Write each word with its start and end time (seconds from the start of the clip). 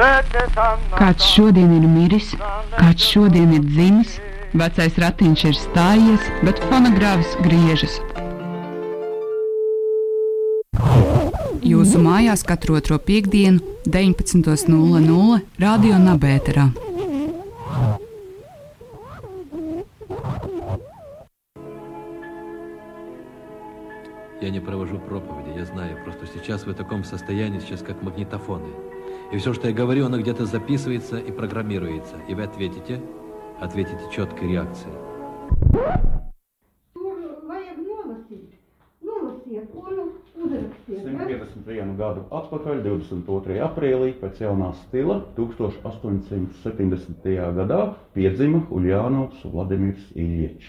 Kāds 0.00 1.24
šodien 1.32 1.72
ir 1.78 1.86
miris, 1.88 2.34
kāds 2.76 3.06
šodien 3.12 3.54
ir 3.56 3.64
dzimis, 3.64 4.18
vecais 4.52 4.98
ratiņš 5.00 5.44
ir 5.50 5.56
stājies, 5.60 6.30
bet 6.44 6.60
fonogrāfs 6.68 7.36
griežas. 7.44 8.00
Jūsu 11.66 11.98
mājās 11.98 12.44
katru 12.46 12.76
otro 12.78 12.98
piekdienu, 13.02 13.58
19.00 13.88 15.40
Radio 15.58 15.96
Nabērā. 15.98 16.70
Я 24.40 24.50
не 24.50 24.60
провожу 24.60 24.98
проповеди, 24.98 25.58
я 25.58 25.64
знаю. 25.64 25.96
Просто 26.04 26.26
сейчас 26.26 26.66
вы 26.66 26.72
в 26.72 26.76
таком 26.76 27.02
состоянии, 27.04 27.58
сейчас 27.58 27.82
как 27.82 28.02
магнитофоны. 28.02 28.68
И 29.31 29.37
все, 29.37 29.53
что 29.53 29.69
я 29.69 29.73
говорю, 29.73 30.07
оно 30.07 30.19
где-то 30.19 30.45
записывается 30.45 31.17
и 31.17 31.31
программируется. 31.31 32.17
И 32.27 32.35
вы 32.35 32.43
ответите, 32.43 32.99
ответите 33.61 34.01
четкой 34.13 34.49
реакцией. 34.49 34.93
Tur 36.93 37.39
vajag 37.47 37.79
nolasīt. 37.79 38.51
Nolasiet, 39.01 39.71
un 39.71 39.99
uzrakstiet. 40.35 40.99
ja? 40.99 41.47
151 41.47 41.95
gadu 41.95 42.21
atpakaļ, 42.27 42.83
22. 42.83 43.55
aprīlī, 43.63 44.11
pēc 44.19 44.41
jaunā 44.43 44.73
stila, 44.83 45.23
1870. 45.37 47.23
gadā 47.55 47.95
piedzima 48.13 48.67
Uljānovs 48.69 49.45
Vladimirs 49.47 50.11
Iļiečs, 50.11 50.67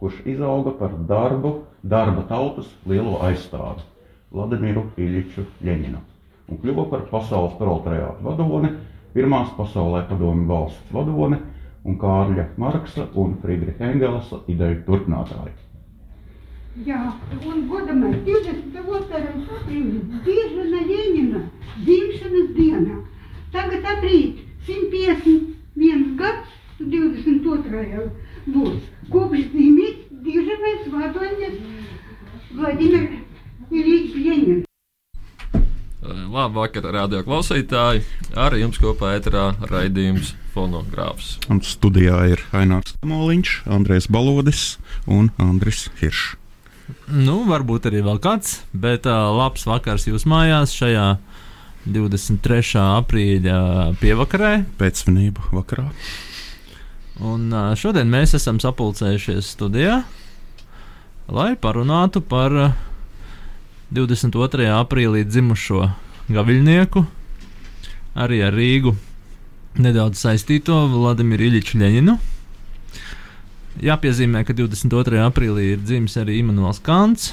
kurš 0.00 0.24
izauga 0.24 0.72
par 0.78 0.96
darbu, 1.10 1.68
darba 1.82 2.22
tautas 2.32 2.68
lielo 2.86 3.20
aizstāvi 3.28 3.84
Vladimiru 4.32 4.88
Iļiču 4.96 5.44
Ļeņinu 5.60 6.09
un 6.50 6.60
kļuva 6.60 6.86
par 6.90 7.06
pasaules 7.10 7.56
proletariātu 7.58 8.26
vadoni, 8.26 8.74
pirmās 9.14 9.50
pasaulē 9.56 10.04
padomju 10.10 10.46
valsts 10.50 10.94
vadoni 10.94 11.40
un 11.84 11.96
Kārļa 12.00 12.46
Marksa 12.60 13.08
un 13.18 13.36
Friedricha 13.42 13.88
Engelsa 13.88 14.42
ideju 14.52 14.82
turpinātāji. 14.86 15.54
Jā, 16.86 17.00
un 17.50 17.64
godamais 17.68 18.20
22. 18.26 19.00
aprīlis 19.58 20.20
Dižana 20.26 20.82
Ļeņina 20.90 21.40
dzimšanas 21.86 22.52
dienā. 22.58 23.00
Tagad 23.50 23.88
aprīt 23.96 24.44
151 24.68 26.06
gads, 26.20 26.54
22. 26.78 28.06
būs. 28.54 28.80
Kopš 29.10 29.50
dzīvības 29.50 30.08
Dižanais 30.24 30.88
vadoņas 30.94 31.60
Vladimir 32.54 33.06
Ilīčs 33.70 34.69
Ļeņins. 36.00 36.32
Labvakar, 36.32 36.86
radio 36.94 37.20
klausītāji! 37.24 38.04
Ar 38.36 38.54
jums 38.56 38.78
kopā 38.80 39.18
ēterā 39.18 39.54
raidījums 39.68 40.32
fonogrāfs. 40.54 41.38
Un 41.50 41.60
studijā 41.60 42.22
ir 42.32 42.40
Ainārs 42.56 42.94
Moliņš, 43.04 43.66
Andrēs 43.68 44.08
Balodis 44.08 44.78
un 45.06 45.30
Andris 45.38 45.90
Hiršs. 46.00 46.36
Nu, 47.06 47.44
varbūt 47.46 47.86
arī 47.86 48.00
vēl 48.02 48.18
kāds, 48.18 48.62
bet 48.72 49.06
uh, 49.06 49.28
labs 49.36 49.66
vakars 49.68 50.08
jūs 50.08 50.24
mājās 50.26 50.72
šajā 50.74 51.18
23. 51.86 52.80
aprīļa 52.80 53.60
pievakarē. 54.00 54.64
Pēcsvinību 54.80 55.52
vakarā. 55.52 55.90
Un 57.20 57.52
uh, 57.52 57.74
šodien 57.76 58.10
mēs 58.10 58.34
esam 58.40 58.58
sapulcējušies 58.58 59.52
studijā, 59.54 60.00
lai 61.30 61.52
parunātu 61.60 62.24
par 62.24 62.56
uh, 62.56 62.72
22. 63.90 64.68
aprīlī 64.70 65.24
dzimušo 65.26 65.88
gaviļnieku, 66.30 67.00
arī 68.14 68.36
ar 68.46 68.54
Rīgu 68.54 68.92
nedaudz 69.82 70.20
saistīto 70.22 70.76
Vladimiru 70.92 71.48
Iļiču 71.48 71.80
Ļeņinu. 71.80 72.14
Jāpiezīmē, 73.82 74.44
ka 74.46 74.54
22. 74.54 75.18
aprīlī 75.24 75.72
ir 75.72 75.80
dzimis 75.82 76.14
arī 76.22 76.36
Imants 76.38 76.78
Kants, 76.86 77.32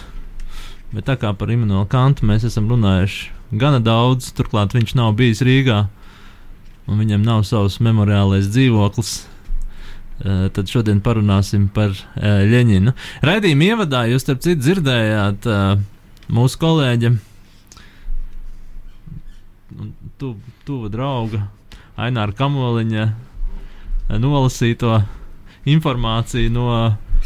bet 0.89 1.05
tā 1.05 1.13
kā 1.21 1.29
par 1.37 1.51
Imants 1.53 1.91
Kantu 1.91 2.25
mēs 2.25 2.47
esam 2.49 2.69
runājuši 2.71 3.59
gana 3.61 3.77
daudz, 3.77 4.31
turklāt 4.33 4.73
viņš 4.73 4.95
nav 4.97 5.13
bijis 5.19 5.43
Rīgā 5.45 5.83
un 6.87 6.97
viņam 7.03 7.21
nav 7.21 7.43
savs 7.45 7.77
memoriālais 7.85 8.49
dzīvoklis. 8.49 9.11
Uh, 10.17 10.47
tad 10.49 10.65
šodien 10.65 11.03
parunāsim 11.05 11.67
par 11.69 11.93
Ļeņinu. 12.17 12.95
Raidījuma 13.21 13.67
ievadā 13.67 14.07
jūs, 14.09 14.25
starp 14.25 14.41
citu, 14.41 14.63
dzirdējāt 14.63 15.45
uh, 15.45 15.77
mūsu 16.33 16.59
kolēģa, 16.61 17.11
nu, 19.77 19.89
tu, 20.19 20.33
tuva 20.67 20.89
drauga 20.91 21.45
Aināra 21.97 22.33
Kamoliņa 22.38 23.03
eh, 23.07 24.17
nolasīto 24.21 24.99
informāciju 25.67 26.51
no 26.53 26.67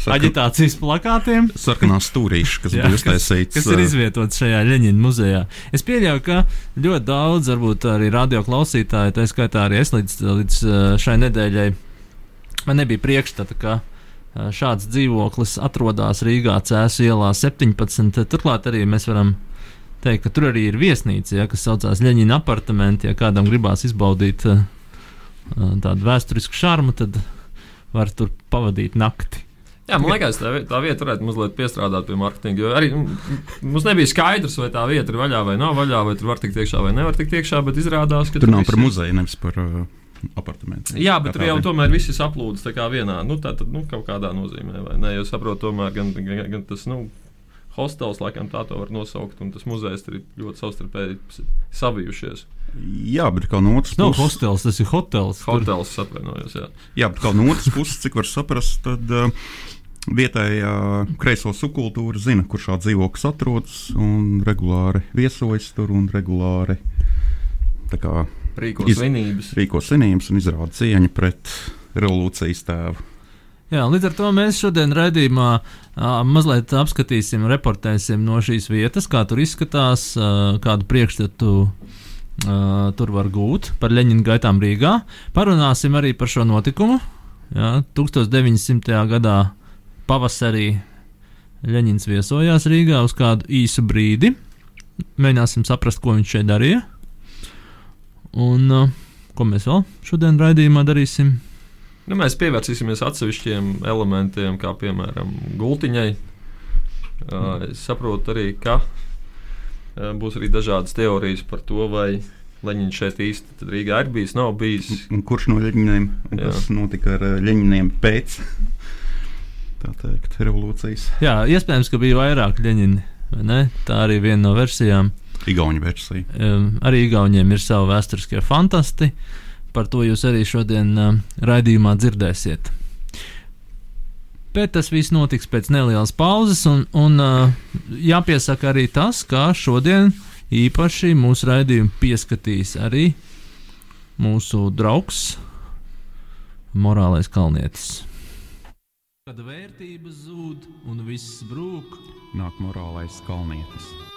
Sarka- 0.02 0.16
aģitācijas 0.18 0.74
plakātiem. 0.80 1.50
Sarkanās 1.60 2.08
stūrīšas, 2.10 2.58
kas 2.64 2.72
Jā, 2.78 2.86
bija 2.88 2.98
uztaisīts. 2.98 3.54
kas 3.58 3.68
ir 3.70 3.82
izvietots 3.84 4.40
šajā 4.40 4.62
Leņķina 4.66 4.98
muzejā. 5.04 5.42
Es 5.76 5.84
pieļauju, 5.86 6.22
ka 6.26 6.40
ļoti 6.80 7.04
daudz, 7.06 7.50
varbūt 7.52 7.86
arī 7.92 8.08
radio 8.14 8.42
klausītāji, 8.46 9.14
tā 9.18 9.26
skaitā 9.30 9.66
arī 9.68 9.82
es 9.84 9.92
līdz, 9.94 10.16
līdz 10.40 10.60
eh, 10.64 10.82
šai 11.04 11.18
nedēļai, 11.26 11.68
man 12.66 12.80
nebija 12.82 13.02
priekšstata, 13.04 13.58
ka 13.62 13.76
eh, 13.78 13.91
šāds 14.34 14.86
dzīvoklis 14.88 15.58
atrodas 15.60 16.22
Rīgā 16.24 16.54
Cēsu 16.64 17.04
ielā 17.04 17.32
17. 17.36 18.22
Turklāt 18.32 18.68
arī 18.70 18.84
mēs 18.88 19.04
varam 19.10 19.34
teikt, 20.02 20.24
ka 20.24 20.32
tur 20.34 20.48
arī 20.50 20.66
ir 20.70 20.78
viesnīca, 20.80 21.36
ja, 21.42 21.46
kas 21.50 21.66
saucās 21.68 22.00
Leņķina 22.02 22.40
apartamenti. 22.40 23.10
Ja 23.10 23.14
kādam 23.18 23.46
gribās 23.50 23.84
izbaudīt 23.86 24.46
eh, 24.48 24.64
tādu 25.84 26.08
vēsturisku 26.08 26.56
šarmu, 26.56 26.94
tad 26.96 27.20
var 27.92 28.10
tur 28.16 28.32
pavadīt 28.50 28.96
nakti. 28.96 29.44
Jā, 29.90 29.98
man 30.00 30.14
liekas, 30.14 30.38
tā, 30.40 30.52
tā 30.70 30.78
vieta 30.80 31.04
varētu 31.04 31.26
mazliet 31.26 31.56
piestrādāt 31.58 32.06
pie 32.08 32.16
mārketinga. 32.16 32.62
Jo 32.62 32.70
arī 32.78 32.88
mums 32.96 33.84
nebija 33.84 34.08
skaidrs, 34.08 34.54
vai 34.62 34.70
tā 34.72 34.84
vieta 34.88 35.12
ir 35.12 35.18
vaļā 35.20 35.40
vai 35.44 35.56
nav 35.60 35.74
vaļā, 35.76 36.04
vai 36.06 36.14
tur 36.16 36.30
var 36.30 36.40
tikt 36.40 36.56
iekšā 36.62 36.80
vai 36.86 36.92
nevar 36.96 37.18
tikt 37.18 37.34
iekšā, 37.36 37.60
bet 37.66 37.80
izrādās, 37.82 38.30
ka 38.32 38.40
Tur 38.40 38.48
nav 38.54 38.62
visi- 38.62 38.70
par 38.70 38.78
muzeju, 38.80 39.16
nevis 39.18 39.34
par 39.42 39.58
uh, 39.60 39.82
apartamentiem. 40.38 41.00
Jā, 41.02 41.18
bet 41.22 41.34
tur 41.36 41.44
jau 41.46 41.58
tomēr 41.64 41.90
viss 41.92 42.12
kā 42.76 42.86
vienā, 42.92 43.22
nu, 43.26 43.38
tā 43.42 43.54
tad, 43.58 43.68
nu, 43.72 43.84
kaut 43.90 44.06
kādā 44.06 44.32
nozīmē, 44.36 44.84
vai 44.86 44.96
ne? 45.00 45.14
Jo 45.16 45.24
saprotu, 45.28 45.68
tomēr 45.68 45.92
gan, 45.96 46.12
gan, 46.14 46.44
gan 46.52 46.64
tas, 46.68 46.86
nu, 46.90 47.08
hostels, 47.76 48.20
laikam 48.20 48.48
tā 48.52 48.64
to 48.68 48.76
var 48.78 48.90
nosaukt, 48.92 49.40
un 49.40 49.52
tas 49.54 49.64
muzejs 49.68 50.04
tur 50.04 50.18
ir 50.18 50.24
ļoti 50.40 50.60
savstarpēji 50.60 51.44
savijušies. 51.72 52.44
Jā, 53.12 53.28
bet 53.32 53.48
kā 53.52 53.60
no 53.64 53.74
otras 53.80 53.96
Nav 54.00 54.12
puses, 54.12 54.22
hostels, 54.22 54.64
tas 54.66 54.80
ir 54.80 54.88
hotels. 54.92 55.42
Tur- 55.44 55.60
Hotels 55.60 55.92
atvainojos, 56.04 56.56
jā. 56.56 56.68
jā, 57.00 57.08
bet 57.12 57.22
kā 57.24 57.32
no 57.36 57.48
otras 57.52 57.68
puses, 57.72 57.98
cik 58.04 58.16
var 58.20 58.28
saprast, 58.28 58.82
tad 58.84 59.12
uh, 59.12 59.32
vietējā 60.12 60.72
kreiso 61.20 61.52
subkultūra 61.56 62.20
zina, 62.20 62.44
kur 62.48 62.60
šāds 62.60 62.88
dzīvoklis 62.88 63.28
atrodas, 63.28 63.80
un 63.96 64.42
regulāri 64.44 65.04
viesojas 65.16 65.70
tur 65.76 65.92
un 65.94 66.08
regulāri 66.12 66.78
tā 67.92 68.00
kā, 68.00 68.24
Rīkos 68.58 68.88
Iz- 68.92 68.98
svinības. 69.00 69.52
rīko 69.56 69.80
svinības 69.82 70.30
un 70.30 70.36
izrāda 70.42 70.70
cieņu 70.76 71.08
pret 71.14 71.48
revolūcijas 71.96 72.62
tēvu. 72.68 73.08
Jā, 73.72 73.86
līdz 73.88 74.04
ar 74.10 74.12
to 74.18 74.28
mēs 74.36 74.58
šodien 74.60 74.92
raidījumā 74.92 75.48
ā, 75.96 76.10
mazliet 76.28 76.68
apskatīsim, 76.76 77.46
reportēsim 77.48 78.20
no 78.20 78.36
šīs 78.44 78.68
vietas, 78.68 79.08
kā 79.08 79.22
tur 79.28 79.40
izskatās, 79.40 80.10
ā, 80.20 80.58
kādu 80.60 80.84
priekšstatu 80.84 81.54
ā, 82.44 82.92
tur 82.98 83.10
var 83.16 83.30
gūt 83.32 83.70
par 83.80 83.90
Leņķinu 83.96 84.22
gaitām 84.28 84.60
Rīgā. 84.60 84.92
Parunāsim 85.32 85.96
arī 85.96 86.12
par 86.12 86.28
šo 86.28 86.44
notikumu. 86.44 87.00
Jā, 87.56 87.82
1900. 87.96 88.92
gadā 89.08 89.38
pavasarī 90.08 90.74
Leņķins 91.64 92.08
viesojās 92.10 92.68
Rīgā 92.68 93.00
uz 93.06 93.12
kādu 93.16 93.48
īsu 93.48 93.84
brīdi. 93.88 94.34
Mēģināsim 95.16 95.64
saprast, 95.64 96.00
ko 96.04 96.12
viņš 96.18 96.28
šeit 96.36 96.46
darīja. 96.52 96.82
Un 98.32 98.68
ā, 98.72 98.82
ko 99.36 99.44
mēs 99.48 99.66
vēl 99.68 99.82
šodien 100.08 100.38
raidījumā 100.40 100.84
darīsim? 100.88 101.34
Nu, 102.08 102.16
mēs 102.18 102.34
pievērsīsimies 102.40 103.02
atsevišķiem 103.04 103.84
elementiem, 103.86 104.56
kā 104.60 104.72
piemēram 104.80 105.34
gultiņai. 105.60 106.08
Uh, 107.22 107.68
es 107.68 107.82
saprotu 107.86 108.32
arī, 108.32 108.48
ka 108.58 108.80
uh, 108.80 110.10
būs 110.18 110.40
arī 110.40 110.48
dažādas 110.50 110.96
teorijas 110.96 111.44
par 111.46 111.62
to, 111.68 111.86
vai 111.92 112.22
Leņķins 112.62 112.94
šeit 112.94 113.18
īsti 113.18 113.56
tad 113.58 113.70
Rīgā 113.74 113.96
ir 114.04 114.10
bijis, 114.14 114.36
nav 114.38 114.52
bijis. 114.58 114.90
Un 115.10 115.24
kurš 115.26 115.48
no 115.50 115.56
Jā. 116.30 116.50
kas 116.50 116.68
notika 116.70 117.16
ar 117.16 117.24
uh, 117.26 117.38
ļeņiem 117.42 117.88
pēc 118.02 118.36
tā 119.82 119.94
teikt, 119.98 120.36
revolūcijas? 120.38 121.08
Jā, 121.22 121.40
iespējams, 121.50 121.90
ka 121.90 121.98
bija 122.02 122.20
vairāk 122.20 122.62
ļeņini. 122.62 123.02
vai 123.34 123.46
ne? 123.48 123.60
Tā 123.88 124.04
arī 124.06 124.20
viena 124.22 124.44
no 124.44 124.54
versijām. 124.54 125.10
Igauņu 125.50 125.82
versija. 125.82 126.24
Um, 126.38 126.68
arī 126.86 127.06
Igauniem 127.08 127.54
ir 127.54 127.62
savi 127.62 127.90
vēsturiskie 127.90 128.42
fantasti. 128.44 129.10
Par 129.72 129.88
to 129.88 130.04
jūs 130.04 130.24
arī 130.28 130.44
šodien 130.46 130.92
uh, 131.00 131.18
raidījumā 131.42 131.96
dzirdēsiet. 131.98 132.70
Bet 134.52 134.74
tas 134.76 134.90
viss 134.92 135.14
notiks 135.14 135.48
pēc 135.48 135.70
nelielas 135.72 136.12
pauzes, 136.12 136.66
un, 136.68 136.84
un 136.92 137.16
uh, 137.22 137.52
jāpiesaka 137.96 138.70
arī 138.74 138.84
tas, 138.92 139.22
ka 139.24 139.48
šodien 139.56 140.12
īpaši 140.52 141.14
mūsu 141.16 141.48
raidījumu 141.48 141.94
pieskatīs 142.02 142.76
arī 142.76 143.14
mūsu 144.20 144.66
draugs, 144.76 145.38
morālais 146.76 147.32
kalnietis. 147.32 148.02
Kad 149.24 149.40
vērtības 149.40 150.24
zūd 150.26 150.68
un 150.90 151.00
viss 151.06 151.40
brūk, 151.48 151.96
Nāk 152.32 152.56
morālais 152.64 153.18
kalnietis. 153.26 154.11